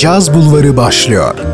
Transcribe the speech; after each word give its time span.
Caz 0.00 0.34
Bulvarı 0.34 0.76
başlıyor. 0.76 1.49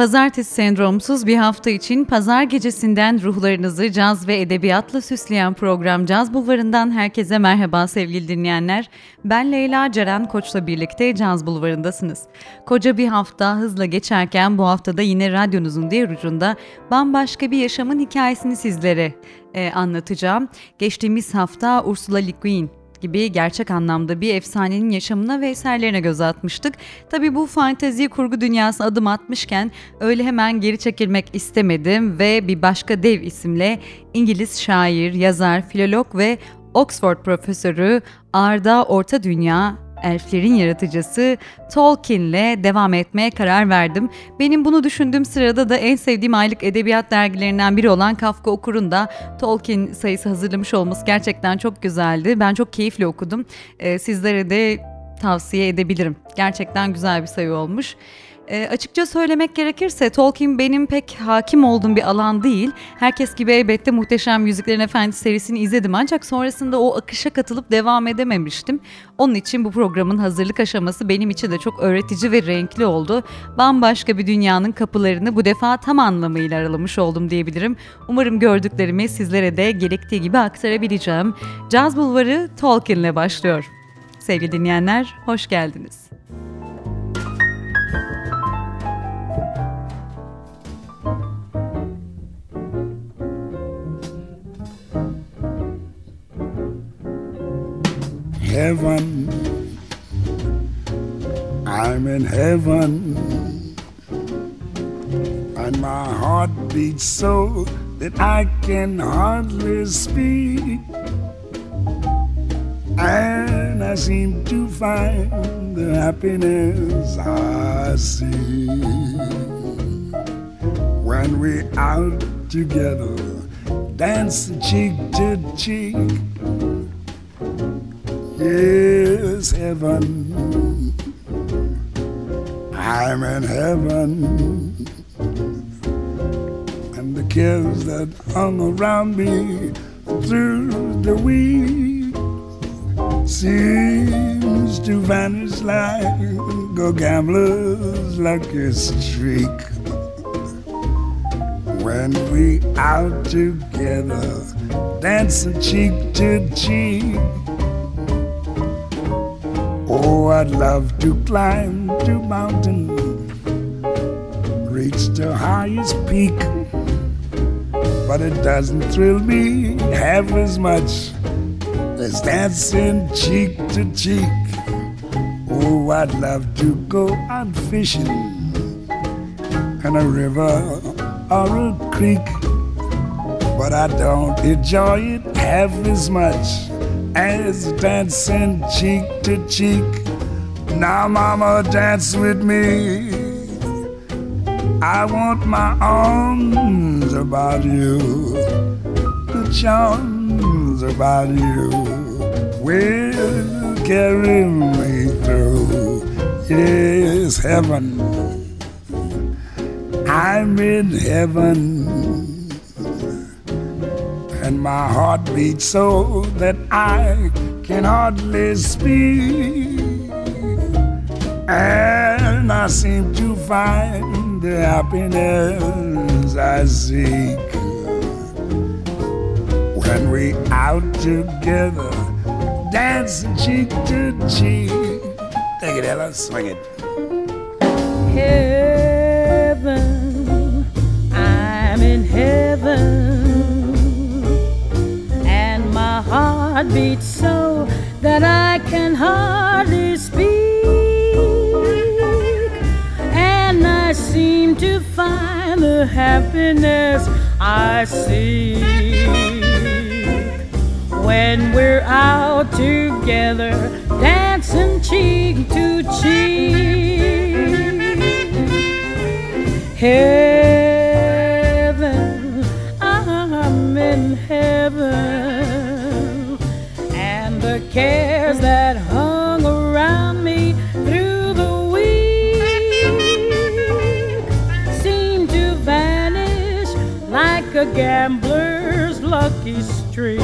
Pazartesi 0.00 0.54
sendromsuz 0.54 1.26
bir 1.26 1.36
hafta 1.36 1.70
için 1.70 2.04
pazar 2.04 2.42
gecesinden 2.42 3.22
ruhlarınızı 3.22 3.92
caz 3.92 4.28
ve 4.28 4.40
edebiyatla 4.40 5.00
süsleyen 5.00 5.54
program 5.54 6.06
Caz 6.06 6.34
Bulvarı'ndan 6.34 6.90
herkese 6.90 7.38
merhaba 7.38 7.86
sevgili 7.86 8.28
dinleyenler. 8.28 8.90
Ben 9.24 9.52
Leyla 9.52 9.92
Ceren 9.92 10.28
Koç'la 10.28 10.66
birlikte 10.66 11.14
Caz 11.14 11.46
Bulvarı'ndasınız. 11.46 12.22
Koca 12.66 12.96
bir 12.96 13.08
hafta 13.08 13.56
hızla 13.56 13.84
geçerken 13.84 14.58
bu 14.58 14.66
haftada 14.66 15.02
yine 15.02 15.32
radyonuzun 15.32 15.90
diğer 15.90 16.08
ucunda 16.08 16.56
bambaşka 16.90 17.50
bir 17.50 17.58
yaşamın 17.58 17.98
hikayesini 17.98 18.56
sizlere 18.56 19.14
e, 19.54 19.70
anlatacağım. 19.72 20.48
Geçtiğimiz 20.78 21.34
hafta 21.34 21.84
Ursula 21.84 22.18
Le 22.18 22.32
Guin 22.42 22.79
gibi 23.00 23.32
gerçek 23.32 23.70
anlamda 23.70 24.20
bir 24.20 24.34
efsanenin 24.34 24.90
yaşamına 24.90 25.40
ve 25.40 25.48
eserlerine 25.48 26.00
göz 26.00 26.20
atmıştık. 26.20 26.74
Tabi 27.10 27.34
bu 27.34 27.46
fantezi 27.46 28.08
kurgu 28.08 28.40
dünyasına 28.40 28.86
adım 28.86 29.06
atmışken 29.06 29.70
öyle 30.00 30.24
hemen 30.24 30.60
geri 30.60 30.78
çekilmek 30.78 31.26
istemedim 31.32 32.18
ve 32.18 32.48
bir 32.48 32.62
başka 32.62 33.02
dev 33.02 33.20
isimle 33.20 33.80
İngiliz 34.14 34.60
şair, 34.60 35.12
yazar, 35.12 35.68
filolog 35.68 36.14
ve 36.14 36.38
Oxford 36.74 37.22
profesörü 37.22 38.00
Arda 38.32 38.84
Orta 38.84 39.22
Dünya 39.22 39.89
elflerin 40.02 40.54
yaratıcısı 40.54 41.36
Tolkien'le 41.74 42.64
devam 42.64 42.94
etmeye 42.94 43.30
karar 43.30 43.68
verdim. 43.68 44.10
Benim 44.38 44.64
bunu 44.64 44.84
düşündüğüm 44.84 45.24
sırada 45.24 45.68
da 45.68 45.76
en 45.76 45.96
sevdiğim 45.96 46.34
aylık 46.34 46.64
edebiyat 46.64 47.10
dergilerinden 47.10 47.76
biri 47.76 47.90
olan 47.90 48.14
Kafka 48.14 48.50
Okur'un 48.50 48.90
da 48.90 49.08
Tolkien 49.40 49.92
sayısı 49.92 50.28
hazırlamış 50.28 50.74
olması 50.74 51.06
gerçekten 51.06 51.58
çok 51.58 51.82
güzeldi. 51.82 52.40
Ben 52.40 52.54
çok 52.54 52.72
keyifle 52.72 53.06
okudum. 53.06 53.46
Ee, 53.78 53.98
sizlere 53.98 54.50
de 54.50 54.78
tavsiye 55.20 55.68
edebilirim. 55.68 56.16
Gerçekten 56.36 56.92
güzel 56.92 57.22
bir 57.22 57.26
sayı 57.26 57.52
olmuş. 57.52 57.96
E, 58.50 58.68
açıkça 58.68 59.06
söylemek 59.06 59.54
gerekirse 59.54 60.10
Tolkien 60.10 60.58
benim 60.58 60.86
pek 60.86 61.16
hakim 61.20 61.64
olduğum 61.64 61.96
bir 61.96 62.10
alan 62.10 62.42
değil. 62.42 62.70
Herkes 62.98 63.34
gibi 63.34 63.52
elbette 63.52 63.90
Muhteşem 63.90 64.46
Yüzüklerin 64.46 64.80
Efendisi 64.80 65.20
serisini 65.20 65.58
izledim 65.58 65.94
ancak 65.94 66.26
sonrasında 66.26 66.80
o 66.80 66.96
akışa 66.96 67.30
katılıp 67.30 67.70
devam 67.70 68.06
edememiştim. 68.06 68.80
Onun 69.18 69.34
için 69.34 69.64
bu 69.64 69.70
programın 69.70 70.18
hazırlık 70.18 70.60
aşaması 70.60 71.08
benim 71.08 71.30
için 71.30 71.50
de 71.50 71.58
çok 71.58 71.80
öğretici 71.80 72.32
ve 72.32 72.42
renkli 72.42 72.86
oldu. 72.86 73.24
Bambaşka 73.58 74.18
bir 74.18 74.26
dünyanın 74.26 74.72
kapılarını 74.72 75.36
bu 75.36 75.44
defa 75.44 75.76
tam 75.76 75.98
anlamıyla 75.98 76.58
aralamış 76.58 76.98
oldum 76.98 77.30
diyebilirim. 77.30 77.76
Umarım 78.08 78.38
gördüklerimi 78.38 79.08
sizlere 79.08 79.56
de 79.56 79.70
gerektiği 79.70 80.20
gibi 80.20 80.38
aktarabileceğim. 80.38 81.34
Caz 81.70 81.96
Bulvarı 81.96 82.50
Tolkien'le 82.60 83.14
başlıyor. 83.14 83.70
Sevgili 84.18 84.52
dinleyenler, 84.52 85.14
hoş 85.26 85.46
geldiniz. 85.46 86.09
Heaven. 98.50 99.78
I'm 101.66 102.06
in 102.08 102.24
heaven. 102.24 103.16
And 105.56 105.80
my 105.80 106.04
heart 106.12 106.50
beats 106.74 107.04
so 107.04 107.64
that 107.98 108.18
I 108.18 108.46
can 108.62 108.98
hardly 108.98 109.86
speak. 109.86 110.80
And 112.98 113.84
I 113.84 113.94
seem 113.94 114.44
to 114.46 114.68
find 114.68 115.76
the 115.76 115.94
happiness 115.94 117.18
I 117.18 117.94
see 117.94 118.66
when 121.06 121.38
we're 121.38 121.70
out 121.78 122.20
together, 122.50 123.16
dance 123.94 124.50
cheek 124.60 124.96
to 125.12 125.38
cheek 125.56 125.96
is 128.40 129.50
heaven. 129.50 130.94
I'm 132.74 133.22
in 133.22 133.42
heaven. 133.42 134.86
And 136.96 137.14
the 137.14 137.24
cares 137.28 137.84
that 137.84 138.08
hung 138.32 138.60
around 138.60 139.16
me 139.16 139.72
through 140.26 141.02
the 141.02 141.14
week 141.16 142.14
seems 143.28 144.78
to 144.80 145.00
vanish 145.00 145.60
like 145.60 146.04
a 146.78 146.92
gambler's 146.92 148.18
lucky 148.18 148.72
streak. 148.72 149.60
When 151.82 152.12
we 152.32 152.60
out 152.76 153.24
together, 153.26 154.44
dancing 155.00 155.60
cheek 155.60 156.14
to 156.14 156.48
cheek 156.54 157.16
Oh, 159.92 160.28
I'd 160.28 160.52
love 160.52 160.96
to 161.00 161.16
climb 161.24 161.88
to 162.06 162.20
mountain, 162.20 162.86
reach 164.70 165.08
the 165.18 165.34
highest 165.36 165.96
peak. 166.06 166.38
But 168.06 168.20
it 168.20 168.40
doesn't 168.44 168.82
thrill 168.92 169.18
me 169.18 169.76
half 169.92 170.30
as 170.30 170.60
much 170.60 171.10
as 171.98 172.20
dancing 172.20 173.12
cheek 173.14 173.58
to 173.74 173.84
cheek. 173.92 174.30
Oh, 175.50 175.90
I'd 175.90 176.14
love 176.20 176.46
to 176.58 176.76
go 176.86 177.12
out 177.28 177.52
fishing 177.68 178.06
in 179.84 179.96
a 179.96 180.06
river 180.06 180.54
or 181.30 181.48
a 181.66 181.90
creek. 181.90 182.24
But 183.58 183.72
I 183.72 183.88
don't 183.98 184.38
enjoy 184.38 185.00
it 185.18 185.36
half 185.36 185.72
as 185.84 186.08
much 186.08 186.69
as 187.14 187.72
dancing 187.72 188.64
cheek 188.78 189.04
to 189.22 189.36
cheek. 189.48 189.84
Now, 190.76 191.08
mama, 191.08 191.62
dance 191.70 192.16
with 192.16 192.42
me. 192.42 193.10
I 194.82 195.04
want 195.04 195.46
my 195.46 195.76
arms 195.80 197.12
about 197.12 197.64
you, 197.64 197.98
the 199.26 199.50
charms 199.60 200.82
about 200.82 201.28
you 201.28 201.68
will 202.62 203.76
carry 203.84 204.44
me 204.44 205.08
through. 205.22 206.06
Yes, 206.48 207.36
heaven. 207.36 208.00
I'm 210.08 210.58
in 210.58 210.90
heaven 210.90 211.69
and 214.50 214.60
my 214.60 214.88
heart 214.88 215.24
beats 215.32 215.64
so 215.64 216.22
that 216.42 216.56
I 216.72 217.30
can 217.62 217.84
hardly 217.84 218.56
speak. 218.56 219.78
And 221.48 222.52
I 222.52 222.66
seem 222.66 223.14
to 223.14 223.36
find 223.36 224.42
the 224.42 224.56
happiness 224.56 226.34
I 226.34 226.64
seek 226.64 227.38
when 229.84 230.10
we 230.10 230.34
out 230.50 230.82
together, 230.94 231.92
dancing 232.72 233.36
cheek 233.36 233.68
to 233.90 234.12
cheek. 234.28 234.70
Take 235.60 235.76
it, 235.80 235.84
Ella, 235.84 236.12
swing 236.12 236.46
it. 236.46 236.58
Heaven, 238.18 239.76
I'm 241.12 241.80
in 241.82 242.02
heaven 242.04 243.29
beats 246.64 247.06
so 247.06 247.66
that 248.00 248.22
I 248.22 248.58
can 248.68 248.94
hardly 248.94 249.96
speak. 249.96 250.64
And 253.12 253.66
I 253.66 253.92
seem 253.92 254.56
to 254.56 254.80
find 254.80 255.60
the 255.62 255.86
happiness 255.86 257.08
I 257.40 257.84
see 257.84 258.60
when 260.90 261.52
we're 261.52 261.80
out 261.82 262.52
together, 262.52 263.52
dancing 264.00 264.80
cheek 264.82 265.48
to 265.48 265.82
cheek. 266.00 266.90
Heaven, 269.76 270.39
cares 277.70 278.40
that 278.40 278.76
hung 278.76 279.46
around 279.46 280.24
me 280.24 280.54
through 280.72 281.32
the 281.34 281.70
week 281.72 282.42
seem 284.82 285.28
to 285.28 285.54
vanish 285.54 286.68
like 287.08 287.54
a 287.54 287.66
gambler's 287.66 289.00
lucky 289.00 289.62
streak. 289.62 290.20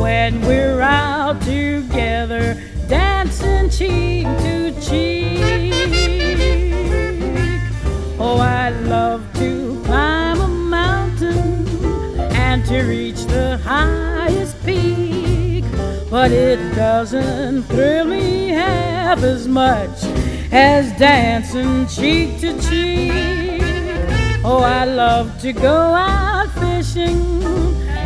When 0.00 0.40
we're 0.42 0.80
out 0.80 1.40
together, 1.42 2.60
dancing 2.88 3.70
cheek 3.70 4.26
to 4.26 4.72
cheek. 4.80 5.38
Oh, 8.18 8.38
I 8.40 8.70
love 8.70 9.22
to 9.34 9.80
climb 9.84 10.40
a 10.40 10.48
mountain 10.48 11.66
and 12.32 12.64
to 12.66 12.82
reach 12.82 13.24
the 13.26 13.58
highest 13.58 14.47
but 16.10 16.30
it 16.30 16.74
doesn't 16.74 17.64
thrill 17.64 18.06
me 18.06 18.48
half 18.48 19.22
as 19.22 19.46
much 19.46 20.02
as 20.50 20.90
dancing 20.98 21.86
cheek 21.86 22.40
to 22.40 22.58
cheek. 22.60 23.62
Oh, 24.44 24.62
I 24.64 24.84
love 24.84 25.38
to 25.42 25.52
go 25.52 25.76
out 25.76 26.50
fishing 26.54 27.42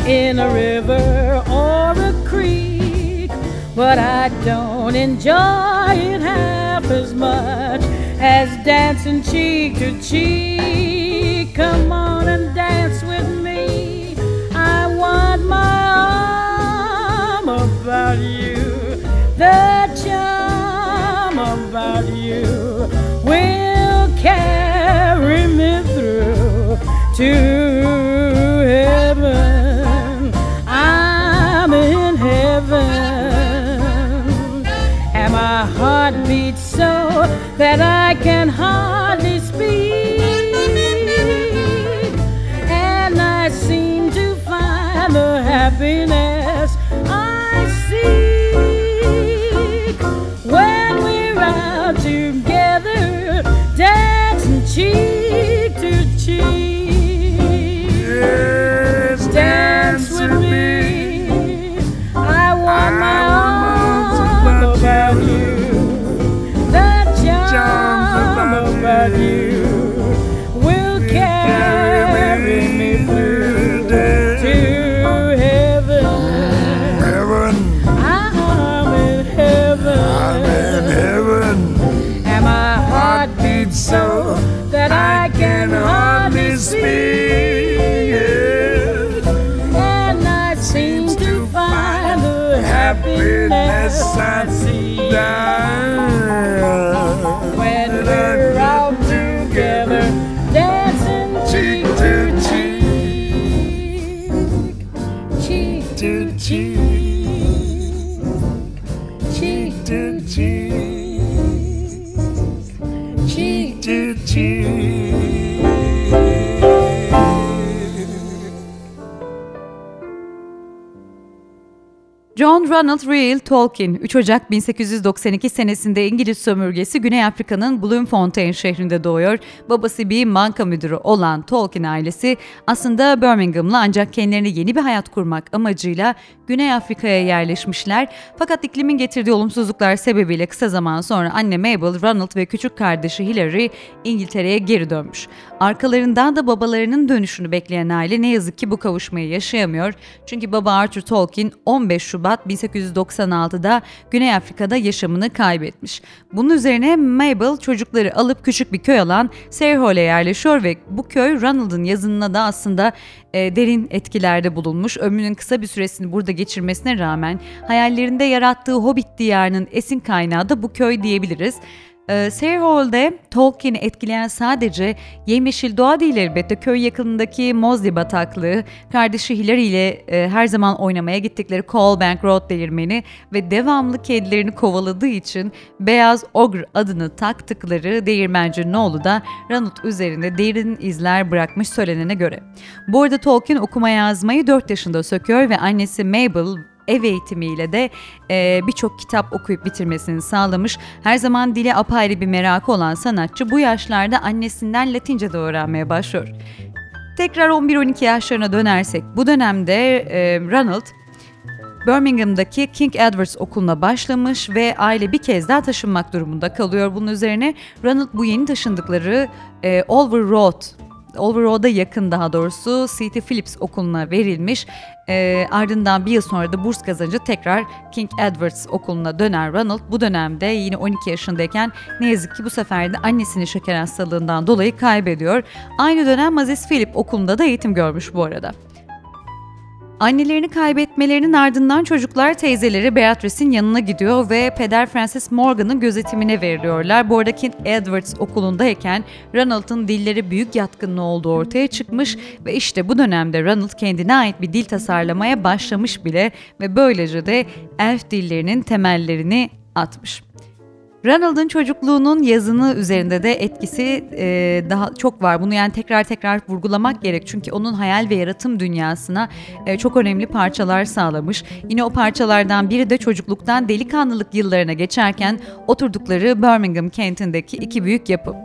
in 0.05 0.39
a 0.39 0.53
river 0.53 1.43
or 1.49 1.91
a 1.91 2.13
creek, 2.27 3.31
but 3.73 3.97
I 3.97 4.27
don't 4.43 4.95
enjoy 4.95 5.93
it 5.93 6.21
half 6.21 6.83
as 6.85 7.13
much 7.13 7.81
as 8.19 8.49
dancing 8.65 9.23
cheek 9.23 9.77
to 9.77 10.01
cheek. 10.01 11.55
Come 11.55 11.91
on 11.91 12.27
and 12.27 12.52
about 17.93 18.17
you. 18.17 18.55
The 19.37 19.85
charm 20.03 21.37
about 21.37 22.07
you 22.09 22.89
will 23.23 24.07
carry 24.17 25.45
me 25.45 25.83
through 25.93 26.77
to 27.17 27.33
heaven. 28.65 30.33
I'm 30.65 31.71
in 31.71 32.15
heaven, 32.15 32.81
and 35.13 35.31
my 35.31 35.65
heart 35.77 36.15
beats 36.27 36.63
so 36.63 37.27
that 37.57 37.79
I 37.79 38.15
can 38.23 38.49
Ronald 122.83 123.07
Reuel 123.07 123.39
Tolkien, 123.39 123.93
3 123.93 124.15
Ocak 124.15 124.51
1892 124.51 125.49
senesinde 125.49 126.07
İngiliz 126.07 126.37
sömürgesi 126.37 127.01
Güney 127.01 127.25
Afrika'nın 127.25 127.81
Bloemfontein 127.81 128.51
şehrinde 128.51 129.03
doğuyor. 129.03 129.39
Babası 129.69 130.09
bir 130.09 130.35
banka 130.35 130.65
müdürü 130.65 130.95
olan 130.95 131.41
Tolkien 131.41 131.83
ailesi 131.83 132.37
aslında 132.67 133.21
Birmingham'lı 133.21 133.77
ancak 133.77 134.13
kendilerine 134.13 134.49
yeni 134.49 134.75
bir 134.75 134.81
hayat 134.81 135.09
kurmak 135.09 135.55
amacıyla 135.55 136.15
Güney 136.47 136.73
Afrika'ya 136.73 137.25
yerleşmişler. 137.25 138.07
Fakat 138.37 138.63
iklimin 138.63 138.97
getirdiği 138.97 139.31
olumsuzluklar 139.31 139.95
sebebiyle 139.95 140.45
kısa 140.45 140.69
zaman 140.69 141.01
sonra 141.01 141.33
anne 141.33 141.57
Mabel, 141.57 142.01
Ronald 142.01 142.35
ve 142.35 142.45
küçük 142.45 142.77
kardeşi 142.77 143.25
Hilary 143.25 143.69
İngiltere'ye 144.03 144.57
geri 144.57 144.89
dönmüş. 144.89 145.27
Arkalarından 145.59 146.35
da 146.35 146.47
babalarının 146.47 147.09
dönüşünü 147.09 147.51
bekleyen 147.51 147.89
aile 147.89 148.21
ne 148.21 148.27
yazık 148.27 148.57
ki 148.57 148.71
bu 148.71 148.77
kavuşmayı 148.77 149.29
yaşayamıyor. 149.29 149.93
Çünkü 150.25 150.51
baba 150.51 150.71
Arthur 150.71 151.01
Tolkien 151.01 151.51
15 151.65 152.03
Şubat 152.03 152.49
1896'da 152.75 153.81
Güney 154.11 154.35
Afrika'da 154.35 154.75
yaşamını 154.75 155.29
kaybetmiş. 155.29 156.01
Bunun 156.33 156.49
üzerine 156.49 156.95
Mabel 156.95 157.57
çocukları 157.57 158.17
alıp 158.17 158.45
küçük 158.45 158.73
bir 158.73 158.79
köy 158.79 159.01
olan 159.01 159.29
Sarehall'e 159.49 160.01
yerleşiyor 160.01 160.63
ve 160.63 160.77
bu 160.89 161.07
köy 161.07 161.41
Ronald'ın 161.41 161.83
yazınına 161.83 162.33
da 162.33 162.41
aslında 162.41 162.91
e, 163.33 163.55
derin 163.55 163.87
etkilerde 163.91 164.55
bulunmuş. 164.55 164.97
Ömrünün 164.97 165.33
kısa 165.33 165.61
bir 165.61 165.67
süresini 165.67 166.11
burada 166.11 166.31
geçirmesine 166.31 166.99
rağmen 166.99 167.39
hayallerinde 167.67 168.23
yarattığı 168.23 168.73
Hobbit 168.73 169.07
diyarının 169.17 169.67
esin 169.71 169.99
kaynağı 169.99 170.49
da 170.49 170.63
bu 170.63 170.73
köy 170.73 171.03
diyebiliriz. 171.03 171.55
Ee, 172.09 172.29
Sarehall'de 172.31 173.19
Tolkien'i 173.31 173.77
etkileyen 173.77 174.27
sadece 174.27 174.95
yemyeşil 175.27 175.77
doğa 175.77 175.99
değil 175.99 176.17
elbette 176.17 176.55
köy 176.55 176.83
yakınındaki 176.85 177.53
Mosley 177.53 177.95
bataklığı, 177.95 178.63
kardeşi 178.91 179.37
Hilary 179.39 179.67
ile 179.67 179.89
e, 179.89 180.29
her 180.29 180.47
zaman 180.47 180.81
oynamaya 180.81 181.17
gittikleri 181.17 181.63
Coalbank 181.67 182.23
Road 182.23 182.49
değirmeni 182.49 183.03
ve 183.33 183.51
devamlı 183.51 184.01
kedilerini 184.01 184.55
kovaladığı 184.55 185.07
için 185.07 185.51
Beyaz 185.79 186.23
Ogre 186.33 186.65
adını 186.73 187.15
taktıkları 187.15 188.05
değirmenci 188.05 188.71
Noel'u 188.71 189.03
da 189.03 189.23
Ronald 189.51 189.83
üzerinde 189.83 190.37
derin 190.37 190.77
izler 190.81 191.31
bırakmış 191.31 191.69
söylenene 191.69 192.13
göre. 192.13 192.39
Bu 192.87 193.01
arada 193.01 193.17
Tolkien 193.17 193.57
okuma 193.57 193.89
yazmayı 193.89 194.47
4 194.47 194.69
yaşında 194.69 195.03
söküyor 195.03 195.49
ve 195.49 195.57
annesi 195.57 196.03
Mabel 196.03 196.72
ev 196.87 197.03
eğitimiyle 197.03 197.71
de 197.71 197.89
e, 198.31 198.61
birçok 198.67 198.99
kitap 198.99 199.33
okuyup 199.33 199.65
bitirmesini 199.65 200.21
sağlamış. 200.21 200.77
Her 201.03 201.17
zaman 201.17 201.55
dile 201.55 201.75
apayrı 201.75 202.21
bir 202.21 202.25
merakı 202.25 202.71
olan 202.71 202.95
sanatçı 202.95 203.51
bu 203.51 203.59
yaşlarda 203.59 204.19
annesinden 204.19 204.93
Latince 204.93 205.33
de 205.33 205.37
öğrenmeye 205.37 205.89
başlıyor. 205.89 206.27
Tekrar 207.17 207.49
11-12 207.49 208.05
yaşlarına 208.05 208.53
dönersek 208.53 209.03
bu 209.15 209.27
dönemde 209.27 209.97
e, 209.97 210.39
Ronald 210.39 210.85
Birmingham'daki 211.87 212.67
King 212.67 212.95
Edward's 212.95 213.35
okuluna 213.39 213.81
başlamış 213.81 214.49
ve 214.49 214.75
aile 214.77 215.11
bir 215.11 215.17
kez 215.17 215.47
daha 215.47 215.61
taşınmak 215.61 216.13
durumunda 216.13 216.53
kalıyor. 216.53 216.95
Bunun 216.95 217.07
üzerine 217.07 217.55
Ronald 217.83 218.09
bu 218.13 218.25
yeni 218.25 218.45
taşındıkları 218.45 219.27
e, 219.63 219.83
Oliver 219.87 220.29
Road 220.29 220.61
Overall'da 221.17 221.67
yakın 221.67 222.11
daha 222.11 222.33
doğrusu 222.33 222.85
C.T. 222.97 223.21
Phillips 223.21 223.55
Okulu'na 223.59 224.11
verilmiş. 224.11 224.67
E, 225.09 225.45
ardından 225.51 226.05
bir 226.05 226.11
yıl 226.11 226.21
sonra 226.21 226.53
da 226.53 226.63
burs 226.63 226.81
kazanınca 226.81 227.17
tekrar 227.17 227.63
King 227.91 228.09
Edwards 228.21 228.67
Okulu'na 228.69 229.19
döner 229.19 229.53
Ronald. 229.53 229.79
Bu 229.91 230.01
dönemde 230.01 230.45
yine 230.45 230.77
12 230.77 231.09
yaşındayken 231.09 231.71
ne 231.99 232.09
yazık 232.09 232.35
ki 232.35 232.45
bu 232.45 232.49
sefer 232.49 232.93
de 232.93 232.97
annesini 232.97 233.47
şeker 233.47 233.75
hastalığından 233.75 234.47
dolayı 234.47 234.77
kaybediyor. 234.77 235.43
Aynı 235.77 236.05
dönem 236.05 236.33
Mazes 236.33 236.67
Philip 236.67 236.97
Okulu'nda 236.97 237.37
da 237.37 237.43
eğitim 237.43 237.73
görmüş 237.73 238.13
bu 238.13 238.23
arada. 238.23 238.51
Annelerini 239.99 240.49
kaybetmelerinin 240.49 241.33
ardından 241.33 241.83
çocuklar 241.83 242.33
teyzeleri 242.33 242.95
Beatrice'in 242.95 243.51
yanına 243.51 243.79
gidiyor 243.79 244.29
ve 244.29 244.55
peder 244.57 244.85
Francis 244.85 245.31
Morgan'ın 245.31 245.79
gözetimine 245.79 246.41
veriliyorlar. 246.41 247.09
Bu 247.09 247.19
arada 247.19 247.31
King 247.31 247.53
Edwards 247.65 248.13
okulundayken 248.19 249.03
Ronald'ın 249.35 249.87
dilleri 249.87 250.31
büyük 250.31 250.55
yatkınlığı 250.55 251.01
olduğu 251.01 251.33
ortaya 251.33 251.67
çıkmış 251.67 252.17
ve 252.45 252.53
işte 252.53 252.87
bu 252.87 252.97
dönemde 252.97 253.43
Ronald 253.43 253.73
kendine 253.79 254.15
ait 254.15 254.41
bir 254.41 254.53
dil 254.53 254.65
tasarlamaya 254.65 255.43
başlamış 255.43 256.05
bile 256.05 256.31
ve 256.61 256.75
böylece 256.75 257.25
de 257.25 257.45
elf 257.79 258.11
dillerinin 258.11 258.61
temellerini 258.61 259.49
atmış. 259.75 260.23
Ronald'ın 261.05 261.47
çocukluğunun 261.47 262.23
yazını 262.23 262.73
üzerinde 262.73 263.23
de 263.23 263.33
etkisi 263.33 264.05
e, 264.11 264.25
daha 264.69 264.93
çok 264.93 265.21
var. 265.21 265.41
Bunu 265.41 265.53
yani 265.53 265.71
tekrar 265.71 266.03
tekrar 266.03 266.41
vurgulamak 266.49 267.01
gerek. 267.01 267.27
Çünkü 267.27 267.51
onun 267.51 267.73
hayal 267.73 268.09
ve 268.09 268.15
yaratım 268.15 268.59
dünyasına 268.59 269.29
e, 269.65 269.77
çok 269.77 269.97
önemli 269.97 270.27
parçalar 270.27 270.85
sağlamış. 270.85 271.43
Yine 271.69 271.83
o 271.83 271.89
parçalardan 271.89 272.69
biri 272.69 272.89
de 272.89 272.97
çocukluktan 272.97 273.69
delikanlılık 273.69 274.33
yıllarına 274.33 274.73
geçerken 274.73 275.39
oturdukları 275.67 276.41
Birmingham 276.41 276.89
kentindeki 276.89 277.57
iki 277.57 277.83
büyük 277.83 278.09
yapı. 278.09 278.35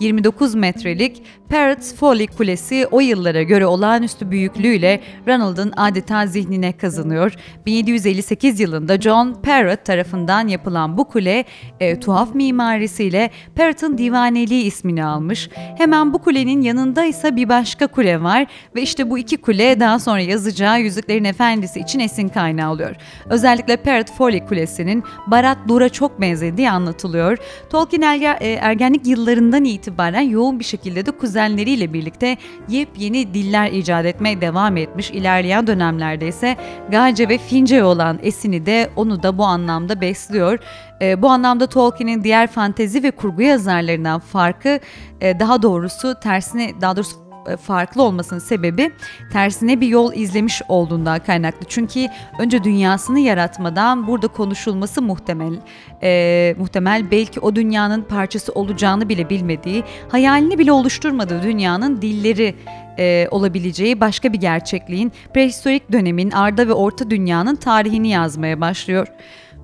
29 0.00 0.54
metrelik 0.54 1.22
Parrots 1.50 1.94
Folly 1.94 2.26
Kulesi 2.26 2.86
o 2.90 3.00
yıllara 3.00 3.42
göre 3.42 3.66
olağanüstü 3.66 4.30
büyüklüğüyle 4.30 5.00
Ronald'ın 5.28 5.72
adeta 5.76 6.26
zihnine 6.26 6.72
kazanıyor. 6.72 7.32
1758 7.66 8.60
yılında 8.60 9.00
John 9.00 9.34
Parrott 9.42 9.84
tarafından 9.84 10.48
yapılan 10.48 10.98
bu 10.98 11.04
kule 11.08 11.44
e, 11.80 12.00
tuhaf 12.00 12.34
mimarisiyle 12.34 13.30
Parrott'ın 13.56 13.98
divaneliği 13.98 14.64
ismini 14.64 15.04
almış. 15.04 15.48
Hemen 15.54 16.12
bu 16.12 16.18
kulenin 16.18 16.60
yanında 16.60 17.04
ise 17.04 17.36
bir 17.36 17.48
başka 17.48 17.86
kule 17.86 18.22
var 18.22 18.46
ve 18.74 18.82
işte 18.82 19.10
bu 19.10 19.18
iki 19.18 19.36
kule 19.36 19.80
daha 19.80 19.98
sonra 19.98 20.20
yazacağı 20.20 20.80
Yüzüklerin 20.80 21.24
Efendisi 21.24 21.80
için 21.80 22.00
esin 22.00 22.28
kaynağı 22.28 22.72
oluyor. 22.72 22.96
Özellikle 23.30 23.76
Parrot 23.76 24.12
Folly 24.12 24.46
Kulesi'nin 24.46 25.04
Barat 25.26 25.58
Dur'a 25.68 25.88
çok 25.88 26.20
benzediği 26.20 26.70
anlatılıyor. 26.70 27.38
Tolkien 27.70 28.02
e, 28.40 28.52
ergenlik 28.52 29.06
yıllarından 29.06 29.64
itibaren 29.64 29.85
yoğun 30.22 30.58
bir 30.58 30.64
şekilde 30.64 31.06
de 31.06 31.10
kuzenleriyle 31.10 31.92
birlikte 31.92 32.36
yepyeni 32.68 33.34
diller 33.34 33.72
icat 33.72 34.06
etmeye 34.06 34.40
devam 34.40 34.76
etmiş. 34.76 35.10
İlerleyen 35.10 35.66
dönemlerde 35.66 36.28
ise 36.28 36.56
Galce 36.90 37.28
ve 37.28 37.38
Fince 37.38 37.84
olan 37.84 38.18
esini 38.22 38.66
de 38.66 38.90
onu 38.96 39.22
da 39.22 39.38
bu 39.38 39.44
anlamda 39.44 40.00
besliyor. 40.00 40.58
E, 41.00 41.22
bu 41.22 41.30
anlamda 41.30 41.66
Tolkien'in 41.66 42.24
diğer 42.24 42.46
fantezi 42.46 43.02
ve 43.02 43.10
kurgu 43.10 43.42
yazarlarından 43.42 44.20
farkı 44.20 44.80
e, 45.20 45.40
daha 45.40 45.62
doğrusu 45.62 46.14
tersine 46.20 46.72
daha 46.80 46.96
doğrusu 46.96 47.25
farklı 47.56 48.02
olmasının 48.02 48.40
sebebi 48.40 48.92
tersine 49.32 49.80
bir 49.80 49.88
yol 49.88 50.12
izlemiş 50.14 50.62
olduğundan 50.68 51.18
kaynaklı. 51.18 51.66
Çünkü 51.68 52.06
önce 52.38 52.64
dünyasını 52.64 53.20
yaratmadan 53.20 54.06
burada 54.06 54.28
konuşulması 54.28 55.02
muhtemel. 55.02 55.54
E, 56.02 56.54
muhtemel 56.58 57.10
belki 57.10 57.40
o 57.40 57.56
dünyanın 57.56 58.02
parçası 58.02 58.52
olacağını 58.52 59.08
bile 59.08 59.30
bilmediği, 59.30 59.84
hayalini 60.08 60.58
bile 60.58 60.72
oluşturmadığı 60.72 61.42
dünyanın 61.42 62.02
dilleri 62.02 62.54
e, 62.98 63.28
olabileceği 63.30 64.00
başka 64.00 64.32
bir 64.32 64.38
gerçekliğin 64.38 65.12
prehistorik 65.34 65.92
dönemin 65.92 66.30
Arda 66.30 66.68
ve 66.68 66.72
Orta 66.72 67.10
Dünya'nın 67.10 67.56
tarihini 67.56 68.08
yazmaya 68.08 68.60
başlıyor. 68.60 69.06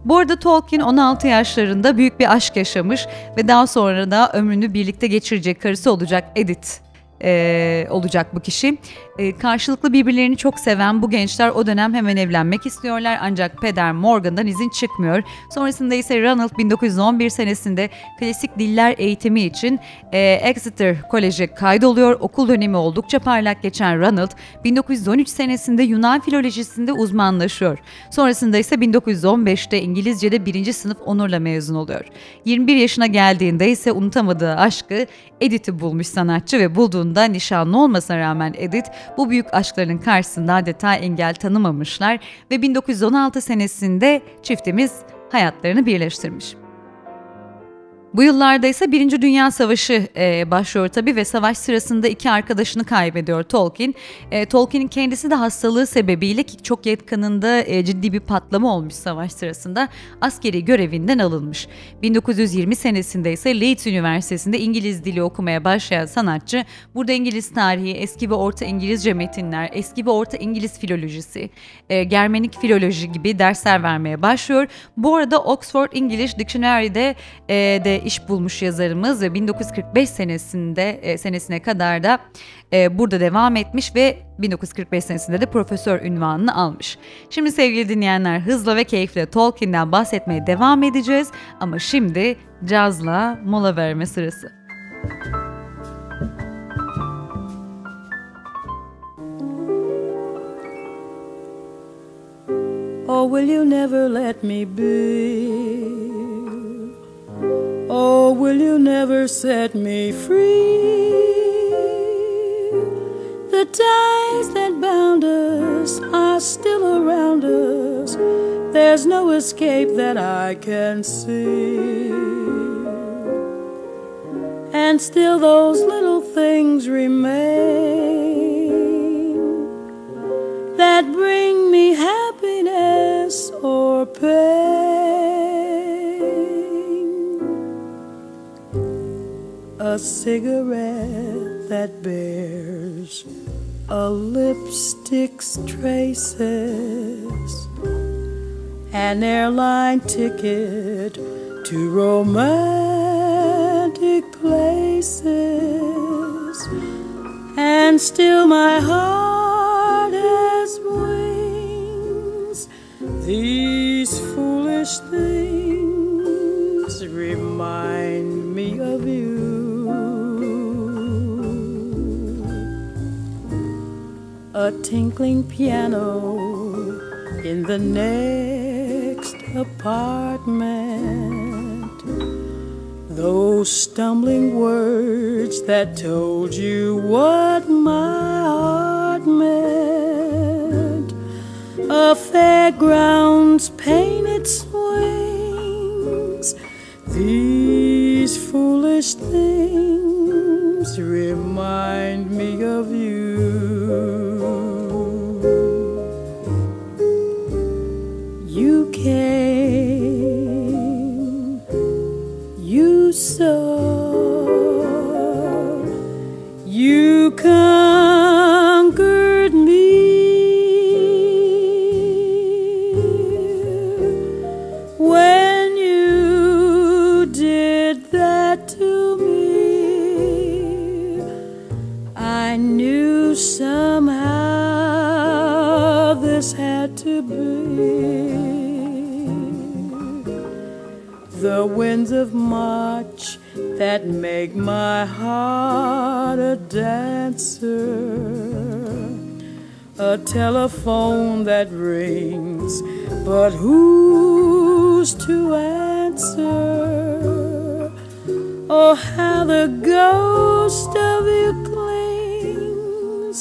Bu 0.05 0.17
arada 0.19 0.39
Tolkien 0.39 0.81
16 0.81 1.27
yaşlarında 1.27 1.97
büyük 1.97 2.21
bir 2.21 2.33
aşk 2.33 2.57
yaşamış 2.57 3.07
ve 3.37 3.49
daha 3.49 3.67
sonra 3.67 4.11
da 4.11 4.33
ömrünü 4.33 4.75
birlikte 4.75 5.07
geçirecek 5.07 5.63
karısı 5.63 5.93
olacak 5.93 6.25
Edith 6.37 6.92
olacak 7.91 8.35
bu 8.35 8.41
kişi. 8.41 8.79
E, 9.19 9.37
karşılıklı 9.37 9.93
birbirlerini 9.93 10.37
çok 10.37 10.59
seven 10.59 11.03
bu 11.03 11.11
gençler 11.11 11.49
o 11.49 11.67
dönem 11.67 11.95
hemen 11.95 12.17
evlenmek 12.17 12.67
istiyorlar 12.67 13.19
ancak 13.21 13.63
peder 13.63 13.93
Morgan'dan 13.93 14.47
izin 14.47 14.69
çıkmıyor. 14.69 15.23
Sonrasında 15.55 15.95
ise 15.95 16.23
Ronald 16.23 16.59
1911 16.59 17.31
senesinde 17.31 17.91
klasik 18.21 18.59
diller 18.59 18.95
eğitimi 18.99 19.41
için 19.41 19.81
e, 20.13 20.19
Exeter 20.43 21.09
Kolej'e 21.09 21.47
kaydoluyor. 21.47 22.17
Okul 22.21 22.49
dönemi 22.49 22.77
oldukça 22.77 23.19
parlak 23.19 23.63
geçen 23.63 24.01
Ronald 24.01 24.31
1913 24.65 25.29
senesinde 25.29 25.83
Yunan 25.83 26.21
filolojisinde 26.21 26.93
uzmanlaşıyor. 26.93 27.79
Sonrasında 28.11 28.59
ise 28.59 28.75
1915'te 28.75 29.83
İngilizce'de 29.83 30.47
birinci 30.47 30.73
sınıf 30.73 30.99
onurla 31.07 31.39
mezun 31.39 31.75
oluyor. 31.75 32.05
21 32.45 32.77
yaşına 32.77 33.07
geldiğinde 33.07 33.71
ise 33.71 33.93
unutamadığı 33.93 34.55
aşkı 34.57 35.07
Edith'i 35.41 35.81
bulmuş 35.81 36.07
sanatçı 36.07 36.59
ve 36.59 36.75
bulduğunda 36.75 37.25
nişanlı 37.25 37.79
olmasına 37.79 38.19
rağmen 38.19 38.55
Edith 38.59 38.89
bu 39.17 39.31
büyük 39.31 39.55
aşkların 39.55 39.99
karşısında 39.99 40.55
adeta 40.55 40.95
engel 40.95 41.35
tanımamışlar 41.35 42.19
ve 42.51 42.63
1916 42.63 43.41
senesinde 43.41 44.23
çiftimiz 44.43 44.93
hayatlarını 45.33 45.87
birleştirmiş. 45.87 46.62
Bu 48.15 48.23
yıllarda 48.23 48.67
ise 48.67 48.93
Birinci 48.93 49.23
Dünya 49.23 49.51
Savaşı 49.51 50.09
e, 50.17 50.51
başlıyor 50.51 50.89
tabii 50.89 51.17
ve 51.17 51.25
savaş 51.25 51.59
sırasında 51.59 52.09
iki 52.09 52.31
arkadaşını 52.31 52.85
kaybediyor 52.85 53.43
Tolkien. 53.43 53.95
E, 54.31 54.47
Tolkien'in 54.47 54.89
kendisi 54.89 55.31
de 55.31 55.35
hastalığı 55.35 55.87
sebebiyle 55.87 56.43
ki 56.43 56.63
çok 56.63 56.87
yakınında 56.87 57.63
e, 57.67 57.85
ciddi 57.85 58.13
bir 58.13 58.21
patlama 58.21 58.77
olmuş 58.77 58.95
savaş 58.95 59.33
sırasında 59.33 59.89
askeri 60.21 60.65
görevinden 60.65 61.19
alınmış. 61.19 61.69
1920 62.03 62.77
senesinde 62.77 63.33
ise 63.33 63.61
Leeds 63.61 63.87
Üniversitesi'nde 63.87 64.59
İngiliz 64.59 65.05
dili 65.05 65.23
okumaya 65.23 65.65
başlayan 65.65 66.07
sanatçı 66.07 66.65
burada 66.95 67.13
İngiliz 67.13 67.55
tarihi, 67.55 67.93
eski 67.93 68.31
ve 68.31 68.35
orta 68.35 68.65
İngilizce 68.65 69.15
metinler, 69.15 69.71
eski 69.73 70.07
ve 70.07 70.11
orta 70.11 70.37
İngiliz 70.37 70.79
filolojisi, 70.79 71.51
e, 71.91 72.05
Germenik 72.05 72.61
filoloji 72.61 73.13
gibi 73.13 73.39
dersler 73.39 73.83
vermeye 73.83 74.23
başlıyor. 74.23 74.67
Bu 74.97 75.17
arada 75.17 75.43
Oxford 75.43 75.93
English 75.93 76.39
Dictionary'de 76.39 77.15
e, 77.49 77.55
de 77.85 78.02
iş 78.05 78.29
bulmuş 78.29 78.63
yazarımız 78.63 79.23
ve 79.23 79.35
1945 79.35 80.09
senesinde 80.09 80.91
e, 80.91 81.19
senesine 81.19 81.63
kadar 81.63 82.03
da 82.03 82.19
e, 82.73 82.99
burada 82.99 83.21
devam 83.21 83.57
etmiş 83.57 83.95
ve 83.95 84.19
1945 84.39 85.05
senesinde 85.05 85.41
de 85.41 85.47
profesör 85.47 86.03
ünvanını 86.03 86.57
almış. 86.57 86.99
Şimdi 87.31 87.53
sevgili 87.53 87.89
dinleyenler 87.89 88.41
hızla 88.41 88.77
ve 88.77 88.85
keyifle 88.85 89.27
Tolkien'den 89.27 89.93
bahsetmeye 89.93 90.47
devam 90.47 90.83
edeceğiz 90.83 91.31
ama 91.61 91.79
şimdi 91.79 92.37
cazla 92.65 93.39
mola 93.45 93.77
verme 93.77 94.07
sırası. 94.07 94.53
Oh, 103.09 103.29
will 103.29 103.49
you 103.49 103.71
never 103.71 104.09
let 104.09 104.43
me 104.43 104.65
be? 104.65 106.32
Oh, 107.95 108.33
will 108.33 108.57
you 108.57 108.79
never 108.79 109.29
set 109.29 109.75
me 109.75 110.13
free? 110.13 110.47
The 113.51 113.67
ties 113.67 114.55
that 114.55 114.81
bound 114.81 115.25
us 115.25 116.01
are 116.01 116.41
still 116.41 116.87
around 116.87 117.45
us. 117.45 118.17
There's 118.73 119.05
no 119.05 119.33
escape 119.33 119.91
that 119.97 120.17
I 120.17 120.55
can 120.55 121.05
see. 121.05 122.09
And 124.73 124.99
still, 124.99 125.39
those 125.39 125.83
little 125.83 126.23
things 126.23 126.89
remain 126.89 127.43
that 130.79 131.13
bring 131.13 131.71
me 131.71 131.93
happiness 131.93 133.51
or 133.63 134.07
pain. 134.07 135.82
A 139.85 139.99
cigarette 139.99 141.69
that 141.69 142.05
bears 142.05 143.25
a 143.89 144.09
lipstick's 144.09 145.59
traces, 145.67 147.67
an 148.93 149.25
airline 149.25 149.99
ticket 149.99 151.15
to 151.15 151.91
romantic 151.91 152.23
places, 154.41 155.27
and 157.59 158.01
still 158.01 158.47
my 158.47 158.79
heart 158.79 160.13
has 160.13 160.79
wings. 160.79 162.69
These 163.27 164.17
foolish 164.33 164.99
things 165.11 167.05
remind 167.05 168.02
a 174.63 174.71
tinkling 174.81 175.43
piano 175.43 176.39
in 177.43 177.65
the 177.65 177.79
next 177.79 179.35
apartment. 179.57 181.03
Those 183.09 183.69
stumbling 183.73 184.55
words 184.55 185.63
that 185.63 185.97
told 185.97 186.55
you 186.55 186.99
what 186.99 187.69
my 187.69 188.41
heart 188.43 189.27
meant. 189.27 191.13
A 191.91 192.15
fairground's 192.15 193.71
painted 193.71 194.47
swings. 194.47 194.95
These 197.09 198.37
foolish 198.49 199.15
things 199.15 201.01
remind 201.01 202.22
March 242.93 243.39
that 243.79 244.07
make 244.07 244.55
my 244.55 245.07
heart 245.07 246.39
a 246.39 246.57
dancer. 246.57 248.05
A 249.99 250.19
telephone 250.19 251.45
that 251.45 251.71
rings, 251.71 252.83
but 253.25 253.51
who's 253.63 255.15
to 255.27 255.55
answer? 255.55 256.51
Oh, 258.69 258.95
how 258.95 259.45
the 259.45 259.69
ghost 259.97 260.91
of 261.13 261.21
you 261.39 261.53
clings. 261.71 263.37